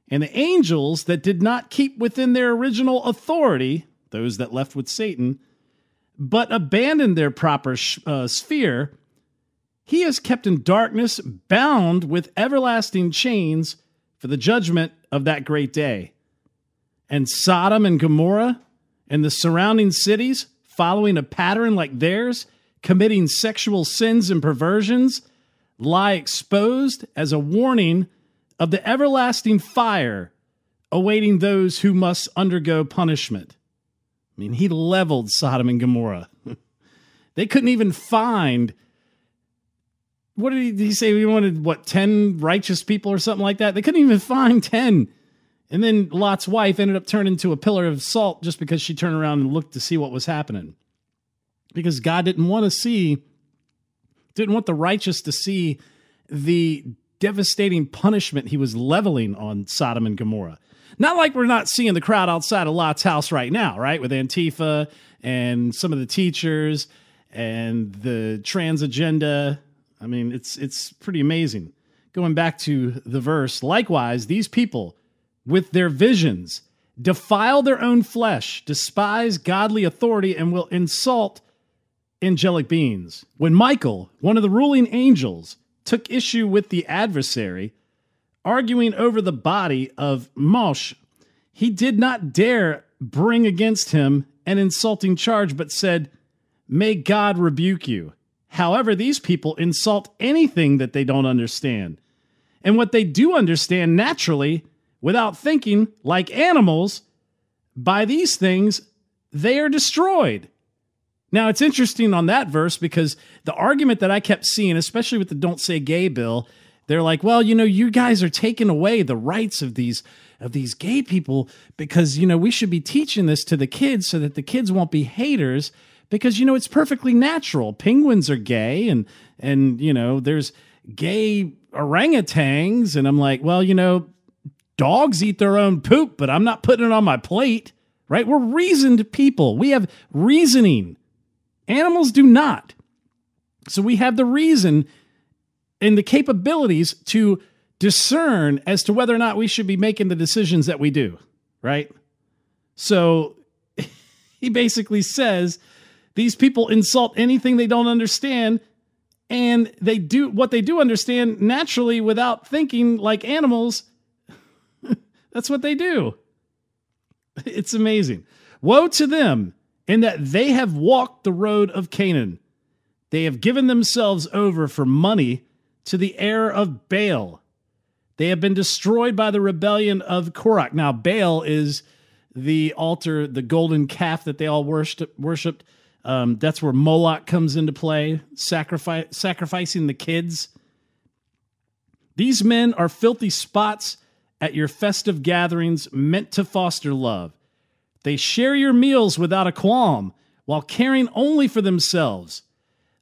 And 0.10 0.22
the 0.22 0.38
angels 0.38 1.06
that 1.06 1.24
did 1.24 1.42
not 1.42 1.70
keep 1.70 1.98
within 1.98 2.34
their 2.34 2.52
original 2.52 3.04
authority, 3.06 3.88
those 4.12 4.38
that 4.38 4.54
left 4.54 4.76
with 4.76 4.90
Satan, 4.90 5.40
but 6.20 6.52
abandoned 6.52 7.18
their 7.18 7.32
proper 7.32 7.76
uh, 8.06 8.28
sphere, 8.28 8.92
he 9.84 10.04
is 10.04 10.20
kept 10.20 10.46
in 10.46 10.62
darkness, 10.62 11.20
bound 11.20 12.04
with 12.04 12.32
everlasting 12.38 13.12
chains 13.12 13.78
for 14.20 14.28
the 14.28 14.38
judgment 14.38 14.92
of 15.12 15.24
that 15.26 15.46
great 15.46 15.74
day. 15.74 16.14
And 17.12 17.28
Sodom 17.28 17.86
and 17.86 18.00
Gomorrah 18.00 18.62
and 19.10 19.24
the 19.24 19.30
surrounding 19.30 19.92
cities, 19.92 20.48
following 20.64 21.18
a 21.18 21.24
pattern 21.24 21.76
like 21.76 22.00
theirs, 22.00 22.48
committing 22.82 23.28
sexual 23.28 23.84
sins 23.84 24.32
and 24.32 24.42
perversions, 24.42 25.22
lie 25.78 26.14
exposed 26.14 27.06
as 27.14 27.34
a 27.34 27.40
warning 27.40 28.08
of 28.58 28.72
the 28.72 28.88
everlasting 28.88 29.60
fire 29.60 30.32
awaiting 30.90 31.40
those 31.40 31.80
who 31.80 31.94
must 31.94 32.30
undergo 32.38 32.86
punishment. 32.86 33.58
I 34.38 34.42
mean, 34.42 34.54
he 34.54 34.70
leveled 34.70 35.30
Sodom 35.30 35.68
and 35.68 35.80
Gomorrah. 35.80 36.30
they 37.36 37.46
couldn't 37.46 37.70
even 37.70 37.92
find. 37.92 38.74
What 40.36 40.52
did 40.52 40.62
he, 40.62 40.72
did 40.72 40.86
he 40.86 40.94
say? 40.94 41.14
We 41.14 41.26
wanted, 41.26 41.66
what, 41.66 41.86
10 41.86 42.40
righteous 42.40 42.84
people 42.84 43.12
or 43.12 43.20
something 43.20 43.44
like 43.44 43.58
that? 43.58 43.76
They 43.76 43.82
couldn't 43.82 44.00
even 44.00 44.20
find 44.20 44.64
10. 44.64 45.10
And 45.72 45.82
then 45.82 46.10
Lot's 46.12 46.50
wife 46.50 46.80
ended 46.80 46.98
up 46.98 47.08
turning 47.08 47.34
into 47.34 47.54
a 47.54 47.58
pillar 47.58 47.88
of 47.88 48.04
salt 48.04 48.44
just 48.44 48.60
because 48.60 48.82
she 48.82 48.94
turned 48.94 49.16
around 49.16 49.40
and 49.40 49.54
looked 49.54 49.74
to 49.74 49.80
see 49.80 49.98
what 49.98 50.12
was 50.12 50.26
happening. 50.26 50.76
Because 51.74 52.02
God 52.02 52.26
didn't 52.26 52.50
want 52.50 52.66
to 52.66 52.72
see, 52.72 53.24
didn't 54.36 54.54
want 54.54 54.66
the 54.66 54.74
righteous 54.74 55.22
to 55.22 55.32
see 55.32 55.80
the 56.30 56.84
devastating 57.20 57.86
punishment 57.86 58.50
he 58.50 58.58
was 58.58 58.76
leveling 58.76 59.34
on 59.36 59.66
Sodom 59.66 60.06
and 60.06 60.18
Gomorrah. 60.18 60.60
Not 61.00 61.16
like 61.16 61.34
we're 61.34 61.46
not 61.46 61.70
seeing 61.70 61.94
the 61.94 62.02
crowd 62.02 62.28
outside 62.28 62.68
of 62.68 62.74
Lot's 62.74 63.04
house 63.04 63.32
right 63.32 63.52
now, 63.52 63.80
right? 63.80 64.02
With 64.02 64.12
Antifa 64.12 64.92
and 65.24 65.74
some 65.74 65.94
of 65.94 66.00
the 66.00 66.06
teachers 66.06 66.88
and 67.32 67.96
the 67.96 68.42
trans 68.44 68.82
agenda. 68.82 69.62
I 70.02 70.08
mean, 70.08 70.34
it's 70.34 70.58
it's 70.58 70.92
pretty 70.92 71.22
amazing. 71.22 71.72
Going 72.12 72.34
back 72.34 72.58
to 72.60 72.92
the 73.06 73.22
verse, 73.22 73.64
likewise, 73.64 74.28
these 74.28 74.50
people 74.50 74.98
with 75.46 75.72
their 75.72 75.90
visions 75.90 76.62
defile 77.02 77.64
their 77.64 77.82
own 77.82 78.04
flesh, 78.04 78.64
despise 78.66 79.38
godly 79.38 79.84
authority, 79.84 80.36
and 80.36 80.52
will 80.52 80.68
insult 80.68 81.42
angelic 82.22 82.68
beings. 82.68 83.26
When 83.38 83.54
Michael, 83.54 84.12
one 84.20 84.38
of 84.38 84.44
the 84.44 84.50
ruling 84.50 84.94
angels, 84.94 85.58
took 85.84 86.10
issue 86.10 86.48
with 86.48 86.70
the 86.70 86.86
adversary, 86.86 87.74
arguing 88.46 88.94
over 88.94 89.22
the 89.22 89.32
body 89.32 89.92
of 89.98 90.30
Moshe, 90.36 90.94
he 91.52 91.70
did 91.70 92.00
not 92.00 92.34
dare 92.34 92.86
bring 93.00 93.46
against 93.46 93.92
him 93.92 94.26
an 94.46 94.58
insulting 94.58 95.16
charge, 95.16 95.58
but 95.58 95.72
said, 95.72 96.10
May 96.68 96.96
God 96.96 97.38
rebuke 97.38 97.88
you. 97.88 98.14
However, 98.50 98.96
these 98.96 99.20
people 99.20 99.56
insult 99.56 100.14
anything 100.20 100.78
that 100.78 100.94
they 100.94 101.04
don't 101.04 101.26
understand. 101.26 102.00
And 102.64 102.78
what 102.78 102.92
they 102.92 103.04
do 103.04 103.36
understand 103.36 103.96
naturally, 103.96 104.66
without 105.02 105.38
thinking, 105.38 105.88
like 106.04 106.36
animals, 106.36 107.02
by 107.76 108.06
these 108.06 108.36
things, 108.36 108.82
they 109.32 109.60
are 109.60 109.70
destroyed. 109.70 110.48
Now, 111.32 111.48
it's 111.48 111.62
interesting 111.62 112.14
on 112.14 112.26
that 112.26 112.50
verse 112.50 112.78
because 112.78 113.16
the 113.46 113.54
argument 113.54 114.00
that 114.02 114.12
I 114.12 114.20
kept 114.20 114.46
seeing, 114.46 114.76
especially 114.76 115.18
with 115.18 115.30
the 115.30 115.36
Don't 115.36 115.62
Say 115.62 115.80
Gay 115.80 116.10
bill, 116.10 116.48
they're 116.88 117.02
like, 117.02 117.24
well, 117.24 117.42
you 117.42 117.56
know, 117.56 117.64
you 117.64 117.90
guys 117.90 118.22
are 118.22 118.30
taking 118.30 118.70
away 118.70 119.02
the 119.02 119.16
rights 119.16 119.62
of 119.62 119.76
these 119.76 120.04
of 120.42 120.52
these 120.54 120.74
gay 120.74 121.04
people 121.04 121.48
because 121.78 122.18
you 122.18 122.26
know 122.26 122.38
we 122.38 122.50
should 122.50 122.70
be 122.70 122.82
teaching 122.82 123.28
this 123.28 123.44
to 123.44 123.56
the 123.56 123.68
kids 123.68 124.08
so 124.08 124.18
that 124.18 124.34
the 124.34 124.42
kids 124.42 124.72
won't 124.72 124.90
be 124.90 125.04
haters 125.04 125.72
because 126.10 126.40
you 126.40 126.46
know 126.46 126.56
it's 126.56 126.68
perfectly 126.68 127.14
natural. 127.14 127.74
Penguins 127.74 128.30
are 128.30 128.36
gay 128.36 128.90
and 128.90 129.06
and 129.40 129.80
you 129.80 129.94
know 129.94 130.20
there's 130.20 130.52
gay 130.96 131.54
orangutans 131.74 132.96
and 132.96 133.08
I'm 133.08 133.20
like, 133.20 133.44
well, 133.44 133.62
you 133.62 133.76
know, 133.76 134.08
dogs 134.82 135.24
eat 135.24 135.38
their 135.38 135.60
own 135.60 135.80
poop, 135.80 136.18
but 136.18 136.28
I'm 136.28 136.44
not 136.44 136.64
putting 136.64 136.84
it 136.84 136.92
on 136.92 137.04
my 137.04 137.16
plate, 137.16 137.72
right? 138.10 138.26
We're 138.26 138.40
reasoned 138.40 139.12
people. 139.12 139.56
We 139.56 139.70
have 139.70 139.88
reasoning. 140.12 140.98
Animals 141.68 142.12
do 142.12 142.24
not. 142.24 142.74
So 143.70 143.84
we 143.84 143.98
have 143.98 144.18
the 144.18 144.26
reason 144.26 144.88
and 145.80 146.00
the 146.00 146.02
capabilities 146.02 146.96
to 147.06 147.40
discern 147.78 148.60
as 148.66 148.82
to 148.86 148.92
whether 148.92 149.14
or 149.14 149.20
not 149.20 149.38
we 149.38 149.46
should 149.46 149.68
be 149.68 149.78
making 149.78 150.08
the 150.08 150.16
decisions 150.16 150.66
that 150.66 150.80
we 150.80 150.90
do, 150.90 151.20
right? 151.62 151.92
So 152.74 153.36
he 154.40 154.50
basically 154.50 155.04
says 155.04 155.60
these 156.16 156.34
people 156.34 156.70
insult 156.70 157.14
anything 157.18 157.58
they 157.58 157.68
don't 157.68 157.88
understand 157.88 158.62
and 159.30 159.72
they 159.80 160.00
do 160.00 160.28
what 160.28 160.50
they 160.50 160.62
do 160.62 160.82
understand 160.82 161.40
naturally 161.40 162.02
without 162.02 162.48
thinking 162.48 162.98
like 162.98 163.24
animals. 163.24 163.84
That's 165.32 165.50
what 165.50 165.62
they 165.62 165.76
do. 165.76 166.16
It's 167.46 167.74
amazing. 167.74 168.26
Woe 168.62 168.88
to 168.90 169.08
them 169.08 169.54
in 169.88 170.02
that 170.02 170.24
they 170.24 170.52
have 170.52 170.74
walked 170.74 171.24
the 171.24 171.34
road 171.34 171.72
of 171.72 171.90
Canaan. 171.90 172.40
They 173.10 173.24
have 173.24 173.42
given 173.42 173.68
themselves 173.68 174.28
over 174.34 174.68
for 174.68 174.86
money 174.86 175.46
to 175.86 175.98
the 175.98 176.18
heir 176.18 176.50
of 176.50 176.90
Baal. 176.90 177.42
They 178.18 178.28
have 178.28 178.40
been 178.40 178.54
destroyed 178.54 179.16
by 179.16 179.32
the 179.32 179.42
rebellion 179.42 180.02
of 180.02 180.34
Korach. 180.34 180.74
Now, 180.74 180.92
Baal 180.92 181.42
is 181.42 181.84
the 182.36 182.74
altar, 182.74 183.28
the 183.28 183.42
golden 183.42 183.88
calf 183.88 184.24
that 184.26 184.38
they 184.38 184.48
all 184.48 184.64
worshipped. 184.64 185.64
Um, 186.04 186.38
that's 186.38 186.62
where 186.62 186.74
Moloch 186.74 187.26
comes 187.26 187.56
into 187.56 187.74
play, 187.74 188.22
sacrifice, 188.36 189.06
sacrificing 189.12 189.88
the 189.88 189.94
kids. 189.94 190.50
These 192.16 192.44
men 192.44 192.74
are 192.76 192.90
filthy 192.90 193.30
spots 193.30 193.98
at 194.42 194.56
your 194.56 194.68
festive 194.68 195.22
gatherings 195.22 195.88
meant 195.94 196.32
to 196.32 196.44
foster 196.44 196.94
love. 196.94 197.32
They 198.04 198.18
share 198.18 198.56
your 198.56 198.74
meals 198.74 199.20
without 199.20 199.48
a 199.48 199.52
qualm 199.52 200.14
while 200.46 200.64
caring 200.64 201.08
only 201.14 201.48
for 201.48 201.62
themselves. 201.62 202.42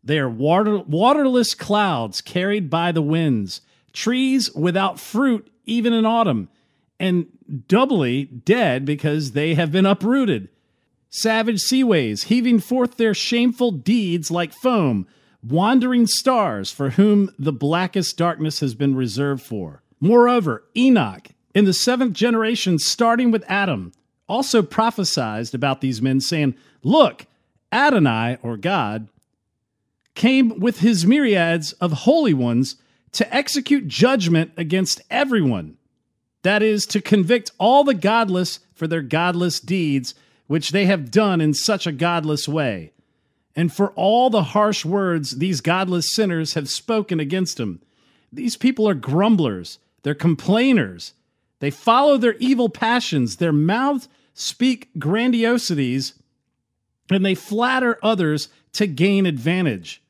They 0.03 0.19
are 0.19 0.29
water, 0.29 0.79
waterless 0.79 1.53
clouds 1.53 2.21
carried 2.21 2.69
by 2.69 2.91
the 2.91 3.01
winds, 3.01 3.61
trees 3.93 4.53
without 4.53 4.99
fruit 4.99 5.49
even 5.65 5.93
in 5.93 6.05
autumn, 6.05 6.49
and 6.99 7.27
doubly 7.67 8.25
dead 8.25 8.85
because 8.85 9.31
they 9.31 9.53
have 9.53 9.71
been 9.71 9.85
uprooted. 9.85 10.49
Savage 11.09 11.59
seaways 11.59 12.25
heaving 12.25 12.59
forth 12.59 12.97
their 12.97 13.13
shameful 13.13 13.71
deeds 13.71 14.29
like 14.29 14.53
foam, 14.53 15.07
wandering 15.41 16.05
stars 16.05 16.71
for 16.71 16.91
whom 16.91 17.33
the 17.39 17.53
blackest 17.53 18.17
darkness 18.17 18.59
has 18.59 18.75
been 18.75 18.95
reserved 18.95 19.41
for. 19.41 19.81
Moreover, 19.99 20.63
Enoch, 20.75 21.29
in 21.53 21.65
the 21.65 21.73
seventh 21.73 22.13
generation, 22.13 22.79
starting 22.79 23.31
with 23.31 23.43
Adam, 23.47 23.91
also 24.27 24.61
prophesied 24.61 25.53
about 25.53 25.81
these 25.81 26.01
men, 26.01 26.21
saying, 26.21 26.55
Look, 26.83 27.25
Adonai, 27.71 28.37
or 28.41 28.57
God, 28.57 29.09
came 30.15 30.59
with 30.59 30.79
his 30.79 31.05
myriads 31.05 31.73
of 31.73 31.91
holy 31.91 32.33
ones 32.33 32.75
to 33.13 33.33
execute 33.33 33.87
judgment 33.87 34.51
against 34.55 35.01
everyone. 35.09 35.77
That 36.43 36.63
is, 36.63 36.85
to 36.87 37.01
convict 37.01 37.51
all 37.57 37.83
the 37.83 37.93
godless 37.93 38.59
for 38.73 38.87
their 38.87 39.01
godless 39.01 39.59
deeds, 39.59 40.15
which 40.47 40.71
they 40.71 40.85
have 40.85 41.11
done 41.11 41.41
in 41.41 41.53
such 41.53 41.85
a 41.85 41.91
godless 41.91 42.47
way, 42.47 42.93
and 43.55 43.73
for 43.73 43.91
all 43.91 44.29
the 44.29 44.43
harsh 44.43 44.85
words 44.85 45.37
these 45.37 45.61
godless 45.61 46.13
sinners 46.13 46.53
have 46.53 46.69
spoken 46.69 47.19
against 47.19 47.59
him. 47.59 47.81
These 48.31 48.55
people 48.55 48.87
are 48.87 48.93
grumblers, 48.93 49.79
they're 50.03 50.15
complainers. 50.15 51.13
They 51.59 51.71
follow 51.71 52.17
their 52.17 52.35
evil 52.35 52.69
passions, 52.69 53.37
their 53.37 53.51
mouths 53.51 54.07
speak 54.33 54.89
grandiosities 54.97 56.13
and 57.09 57.25
they 57.25 57.35
flatter 57.35 57.97
others 58.01 58.49
to 58.73 58.87
gain 58.87 59.25
advantage. 59.25 60.01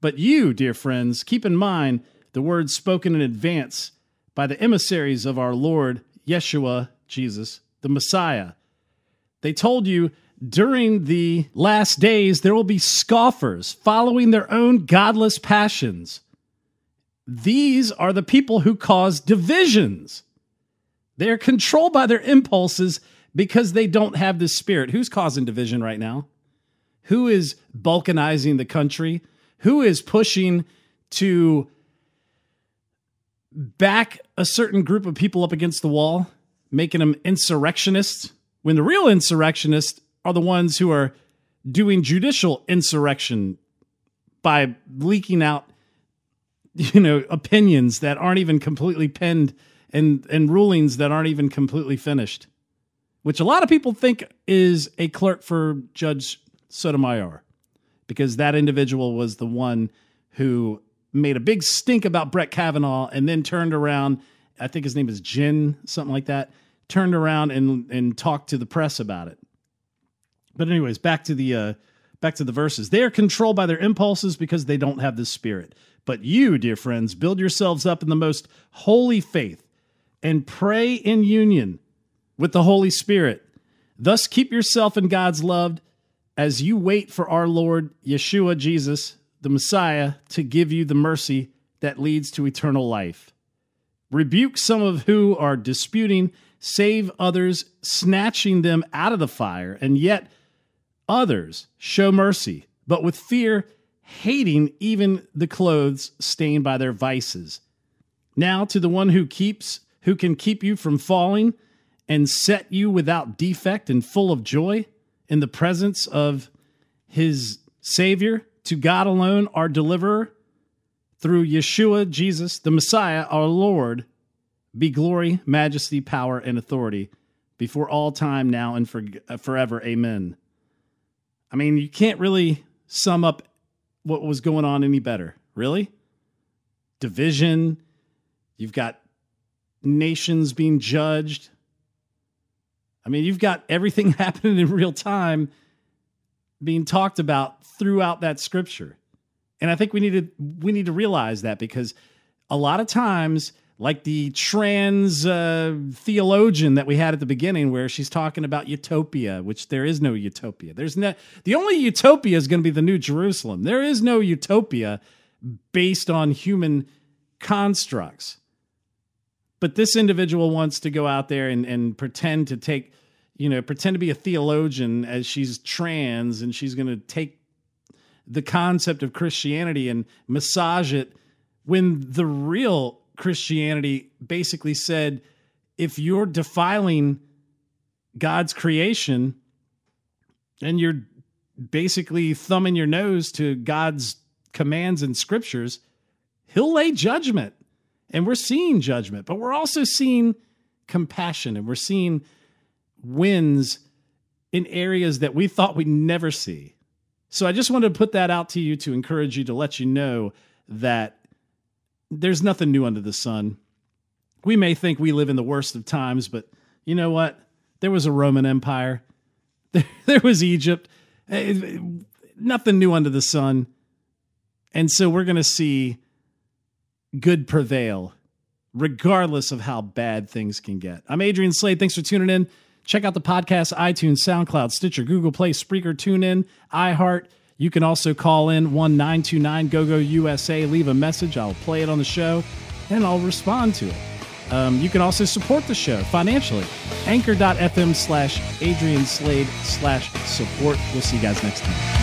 But 0.00 0.18
you, 0.18 0.52
dear 0.52 0.74
friends, 0.74 1.22
keep 1.22 1.44
in 1.44 1.56
mind 1.56 2.00
the 2.32 2.42
words 2.42 2.74
spoken 2.74 3.14
in 3.14 3.20
advance 3.20 3.92
by 4.34 4.46
the 4.46 4.60
emissaries 4.60 5.26
of 5.26 5.38
our 5.38 5.54
Lord 5.54 6.00
Yeshua, 6.26 6.88
Jesus, 7.06 7.60
the 7.82 7.88
Messiah. 7.88 8.52
They 9.42 9.52
told 9.52 9.86
you 9.86 10.10
during 10.46 11.04
the 11.04 11.46
last 11.54 12.00
days 12.00 12.40
there 12.40 12.54
will 12.54 12.64
be 12.64 12.78
scoffers 12.78 13.72
following 13.72 14.30
their 14.30 14.50
own 14.50 14.86
godless 14.86 15.38
passions. 15.38 16.20
These 17.26 17.92
are 17.92 18.12
the 18.12 18.22
people 18.22 18.60
who 18.60 18.74
cause 18.74 19.20
divisions. 19.20 20.22
They 21.16 21.30
are 21.30 21.38
controlled 21.38 21.92
by 21.92 22.06
their 22.06 22.20
impulses 22.20 23.00
because 23.34 23.72
they 23.72 23.86
don't 23.86 24.16
have 24.16 24.38
the 24.38 24.48
spirit. 24.48 24.90
Who's 24.90 25.08
causing 25.08 25.44
division 25.44 25.82
right 25.82 25.98
now? 25.98 26.26
Who 27.04 27.28
is 27.28 27.56
balkanizing 27.76 28.58
the 28.58 28.64
country? 28.64 29.22
Who 29.58 29.82
is 29.82 30.02
pushing 30.02 30.64
to 31.10 31.68
back 33.52 34.20
a 34.36 34.44
certain 34.44 34.82
group 34.82 35.06
of 35.06 35.14
people 35.14 35.44
up 35.44 35.52
against 35.52 35.82
the 35.82 35.88
wall, 35.88 36.28
making 36.70 37.00
them 37.00 37.16
insurrectionists, 37.24 38.32
when 38.62 38.76
the 38.76 38.82
real 38.82 39.08
insurrectionists 39.08 40.00
are 40.24 40.32
the 40.32 40.40
ones 40.40 40.78
who 40.78 40.90
are 40.90 41.14
doing 41.70 42.02
judicial 42.02 42.64
insurrection 42.68 43.58
by 44.42 44.74
leaking 44.98 45.42
out 45.42 45.66
you 46.74 47.00
know 47.00 47.24
opinions 47.30 48.00
that 48.00 48.18
aren't 48.18 48.38
even 48.38 48.58
completely 48.58 49.08
penned 49.08 49.54
and 49.90 50.26
and 50.30 50.50
rulings 50.50 50.96
that 50.96 51.10
aren't 51.10 51.28
even 51.28 51.48
completely 51.48 51.96
finished 51.96 52.46
which 53.22 53.40
a 53.40 53.44
lot 53.44 53.62
of 53.62 53.68
people 53.68 53.92
think 53.92 54.24
is 54.46 54.90
a 54.98 55.08
clerk 55.08 55.42
for 55.42 55.82
judge 55.94 56.40
sotomayor 56.68 57.42
because 58.06 58.36
that 58.36 58.54
individual 58.54 59.14
was 59.14 59.36
the 59.36 59.46
one 59.46 59.90
who 60.30 60.80
made 61.12 61.36
a 61.36 61.40
big 61.40 61.62
stink 61.62 62.04
about 62.04 62.32
brett 62.32 62.50
kavanaugh 62.50 63.08
and 63.08 63.28
then 63.28 63.42
turned 63.42 63.74
around 63.74 64.20
i 64.58 64.66
think 64.66 64.84
his 64.84 64.96
name 64.96 65.08
is 65.08 65.20
jin 65.20 65.76
something 65.84 66.12
like 66.12 66.26
that 66.26 66.50
turned 66.92 67.14
around 67.14 67.50
and 67.50 67.90
and 67.90 68.18
talked 68.18 68.50
to 68.50 68.58
the 68.58 68.66
press 68.66 69.00
about 69.00 69.26
it. 69.28 69.38
But 70.54 70.68
anyways 70.68 70.98
back 70.98 71.24
to 71.24 71.34
the 71.34 71.54
uh 71.54 71.74
back 72.20 72.34
to 72.36 72.44
the 72.44 72.52
verses. 72.52 72.90
They 72.90 73.02
are 73.02 73.10
controlled 73.10 73.56
by 73.56 73.64
their 73.64 73.78
impulses 73.78 74.36
because 74.36 74.66
they 74.66 74.76
don't 74.76 74.98
have 74.98 75.16
the 75.16 75.24
spirit 75.24 75.74
but 76.04 76.24
you, 76.24 76.58
dear 76.58 76.76
friends, 76.76 77.14
build 77.14 77.38
yourselves 77.38 77.86
up 77.86 78.02
in 78.02 78.08
the 78.08 78.16
most 78.16 78.48
holy 78.70 79.20
faith 79.20 79.66
and 80.22 80.46
pray 80.46 80.94
in 80.94 81.24
union 81.24 81.78
with 82.38 82.52
the 82.52 82.64
Holy 82.64 82.90
Spirit. 82.90 83.46
Thus, 83.98 84.26
keep 84.26 84.50
yourself 84.52 84.96
in 84.96 85.08
God's 85.08 85.44
love 85.44 85.80
as 86.36 86.62
you 86.62 86.76
wait 86.76 87.10
for 87.10 87.28
our 87.28 87.46
Lord 87.46 87.90
Yeshua 88.04 88.56
Jesus, 88.56 89.16
the 89.40 89.48
Messiah, 89.48 90.14
to 90.30 90.42
give 90.42 90.72
you 90.72 90.84
the 90.84 90.94
mercy 90.94 91.50
that 91.80 92.00
leads 92.00 92.30
to 92.32 92.46
eternal 92.46 92.88
life. 92.88 93.32
Rebuke 94.10 94.58
some 94.58 94.82
of 94.82 95.04
who 95.04 95.36
are 95.36 95.56
disputing, 95.56 96.32
save 96.58 97.10
others, 97.18 97.66
snatching 97.82 98.62
them 98.62 98.84
out 98.92 99.12
of 99.12 99.18
the 99.18 99.28
fire, 99.28 99.78
and 99.80 99.98
yet 99.98 100.30
others 101.08 101.66
show 101.78 102.12
mercy, 102.12 102.66
but 102.86 103.02
with 103.02 103.16
fear 103.16 103.66
hating 104.02 104.72
even 104.80 105.26
the 105.34 105.46
clothes 105.46 106.12
stained 106.18 106.64
by 106.64 106.78
their 106.78 106.92
vices. 106.92 107.60
Now 108.36 108.64
to 108.66 108.80
the 108.80 108.88
one 108.88 109.10
who 109.10 109.26
keeps 109.26 109.80
who 110.02 110.16
can 110.16 110.34
keep 110.34 110.62
you 110.62 110.76
from 110.76 110.98
falling 110.98 111.54
and 112.08 112.28
set 112.28 112.70
you 112.72 112.90
without 112.90 113.38
defect 113.38 113.88
and 113.88 114.04
full 114.04 114.32
of 114.32 114.42
joy 114.42 114.84
in 115.28 115.40
the 115.40 115.48
presence 115.48 116.06
of 116.06 116.50
his 117.06 117.58
savior 117.80 118.46
to 118.64 118.76
God 118.76 119.06
alone 119.06 119.48
our 119.54 119.68
deliverer 119.68 120.32
through 121.18 121.46
Yeshua 121.46 122.08
Jesus 122.08 122.58
the 122.58 122.70
Messiah 122.70 123.24
our 123.24 123.46
Lord 123.46 124.04
be 124.76 124.90
glory 124.90 125.40
majesty 125.46 126.00
power 126.00 126.38
and 126.38 126.58
authority 126.58 127.10
before 127.58 127.88
all 127.88 128.10
time 128.10 128.50
now 128.50 128.74
and 128.74 128.88
for, 128.88 129.04
uh, 129.28 129.36
forever 129.36 129.80
amen 129.82 130.36
I 131.50 131.56
mean 131.56 131.76
you 131.76 131.88
can't 131.88 132.18
really 132.18 132.64
sum 132.86 133.24
up 133.24 133.42
what 134.02 134.22
was 134.22 134.40
going 134.40 134.64
on 134.64 134.84
any 134.84 134.98
better. 134.98 135.36
Really? 135.54 135.90
Division. 137.00 137.78
You've 138.56 138.72
got 138.72 139.00
nations 139.82 140.52
being 140.52 140.78
judged. 140.78 141.50
I 143.04 143.08
mean, 143.08 143.24
you've 143.24 143.38
got 143.38 143.64
everything 143.68 144.12
happening 144.18 144.58
in 144.58 144.70
real 144.70 144.92
time 144.92 145.50
being 146.62 146.84
talked 146.84 147.18
about 147.18 147.64
throughout 147.64 148.20
that 148.20 148.38
scripture. 148.38 148.96
And 149.60 149.70
I 149.70 149.76
think 149.76 149.92
we 149.92 150.00
need 150.00 150.12
to 150.12 150.28
we 150.60 150.72
need 150.72 150.86
to 150.86 150.92
realize 150.92 151.42
that 151.42 151.58
because 151.58 151.94
a 152.50 152.56
lot 152.56 152.80
of 152.80 152.86
times 152.86 153.52
like 153.78 154.04
the 154.04 154.30
trans 154.30 155.26
uh, 155.26 155.76
theologian 155.92 156.74
that 156.74 156.86
we 156.86 156.96
had 156.96 157.14
at 157.14 157.20
the 157.20 157.26
beginning, 157.26 157.72
where 157.72 157.88
she's 157.88 158.10
talking 158.10 158.44
about 158.44 158.68
utopia, 158.68 159.42
which 159.42 159.68
there 159.68 159.84
is 159.84 160.00
no 160.00 160.14
utopia. 160.14 160.72
There's 160.74 160.96
no 160.96 161.14
the 161.44 161.54
only 161.54 161.76
utopia 161.76 162.36
is 162.36 162.46
going 162.46 162.60
to 162.60 162.64
be 162.64 162.70
the 162.70 162.82
New 162.82 162.98
Jerusalem. 162.98 163.64
There 163.64 163.82
is 163.82 164.02
no 164.02 164.20
utopia 164.20 165.00
based 165.72 166.08
on 166.08 166.30
human 166.30 166.86
constructs. 167.40 168.38
But 169.60 169.74
this 169.74 169.94
individual 169.94 170.50
wants 170.50 170.80
to 170.80 170.90
go 170.90 171.06
out 171.06 171.28
there 171.28 171.48
and, 171.48 171.64
and 171.64 171.96
pretend 171.96 172.48
to 172.48 172.56
take, 172.56 172.92
you 173.36 173.48
know, 173.48 173.62
pretend 173.62 173.94
to 173.94 173.98
be 173.98 174.10
a 174.10 174.14
theologian 174.14 175.04
as 175.04 175.26
she's 175.26 175.58
trans 175.58 176.42
and 176.42 176.54
she's 176.54 176.74
going 176.74 176.88
to 176.88 176.96
take 176.96 177.40
the 178.26 178.42
concept 178.42 179.02
of 179.02 179.12
Christianity 179.12 179.88
and 179.88 180.04
massage 180.26 180.92
it 180.92 181.12
when 181.64 182.04
the 182.08 182.26
real 182.26 183.01
Christianity 183.22 184.10
basically 184.24 184.74
said 184.74 185.22
if 185.78 185.96
you're 185.96 186.26
defiling 186.26 187.20
God's 188.18 188.52
creation 188.52 189.36
and 190.60 190.80
you're 190.80 191.02
basically 191.70 192.34
thumbing 192.34 192.74
your 192.74 192.88
nose 192.88 193.30
to 193.32 193.54
God's 193.54 194.16
commands 194.52 195.04
and 195.04 195.16
scriptures, 195.16 195.78
he'll 196.48 196.72
lay 196.72 196.90
judgment. 196.90 197.54
And 198.10 198.26
we're 198.26 198.34
seeing 198.34 198.80
judgment, 198.80 199.24
but 199.24 199.38
we're 199.38 199.52
also 199.52 199.84
seeing 199.84 200.34
compassion 200.88 201.56
and 201.56 201.64
we're 201.64 201.76
seeing 201.76 202.24
wins 203.04 203.78
in 204.50 204.66
areas 204.66 205.20
that 205.20 205.32
we 205.32 205.46
thought 205.46 205.76
we'd 205.76 205.86
never 205.86 206.32
see. 206.32 206.74
So 207.28 207.46
I 207.46 207.52
just 207.52 207.70
wanted 207.70 207.94
to 207.94 207.98
put 207.98 208.10
that 208.12 208.32
out 208.32 208.48
to 208.50 208.60
you 208.60 208.74
to 208.78 208.92
encourage 208.92 209.38
you 209.38 209.44
to 209.44 209.54
let 209.54 209.78
you 209.78 209.86
know 209.86 210.32
that 210.66 211.21
there's 212.20 212.42
nothing 212.42 212.70
new 212.70 212.84
under 212.84 213.00
the 213.00 213.12
sun. 213.12 213.56
We 214.44 214.56
may 214.56 214.74
think 214.74 214.98
we 214.98 215.12
live 215.12 215.28
in 215.28 215.36
the 215.36 215.42
worst 215.42 215.74
of 215.74 215.84
times, 215.84 216.28
but 216.28 216.48
you 216.84 216.94
know 216.94 217.10
what? 217.10 217.38
There 217.80 217.90
was 217.90 218.06
a 218.06 218.12
Roman 218.12 218.46
Empire, 218.46 219.02
there, 219.72 219.84
there 220.06 220.20
was 220.20 220.44
Egypt. 220.44 220.88
Eh, 221.28 221.78
nothing 222.36 222.78
new 222.78 222.92
under 222.92 223.10
the 223.10 223.22
sun. 223.22 223.66
And 224.74 224.90
so 224.90 225.08
we're 225.08 225.24
going 225.24 225.36
to 225.36 225.44
see 225.44 225.98
good 227.18 227.46
prevail, 227.46 228.14
regardless 228.74 229.52
of 229.52 229.62
how 229.62 229.80
bad 229.80 230.28
things 230.28 230.60
can 230.60 230.78
get. 230.78 231.02
I'm 231.08 231.20
Adrian 231.20 231.52
Slade. 231.52 231.78
Thanks 231.78 231.94
for 231.94 232.02
tuning 232.02 232.30
in. 232.30 232.48
Check 232.84 233.04
out 233.04 233.14
the 233.14 233.20
podcast, 233.20 233.72
iTunes, 233.74 234.18
SoundCloud, 234.26 234.72
Stitcher, 234.72 235.04
Google 235.04 235.30
Play, 235.30 235.52
Spreaker, 235.52 235.94
TuneIn, 235.94 236.44
iHeart. 236.72 237.26
You 237.62 237.70
can 237.70 237.84
also 237.84 238.12
call 238.12 238.48
in 238.48 238.72
1 238.72 238.96
929 238.96 239.68
GoGo 239.68 239.98
USA, 239.98 240.66
leave 240.66 240.88
a 240.88 240.94
message. 240.94 241.38
I'll 241.38 241.54
play 241.54 241.82
it 241.82 241.88
on 241.88 241.98
the 241.98 242.04
show 242.04 242.42
and 242.90 243.06
I'll 243.06 243.20
respond 243.20 243.76
to 243.76 243.86
it. 243.86 243.94
Um, 244.50 244.80
you 244.80 244.88
can 244.88 245.00
also 245.00 245.24
support 245.24 245.64
the 245.68 245.74
show 245.74 246.02
financially. 246.02 246.66
Anchor.fm 247.06 247.94
slash 247.94 248.42
Adrian 248.60 249.04
Slade 249.04 249.46
slash 249.62 250.10
support. 250.24 250.76
We'll 250.92 251.02
see 251.02 251.18
you 251.18 251.22
guys 251.22 251.40
next 251.44 251.62
time. 251.62 252.01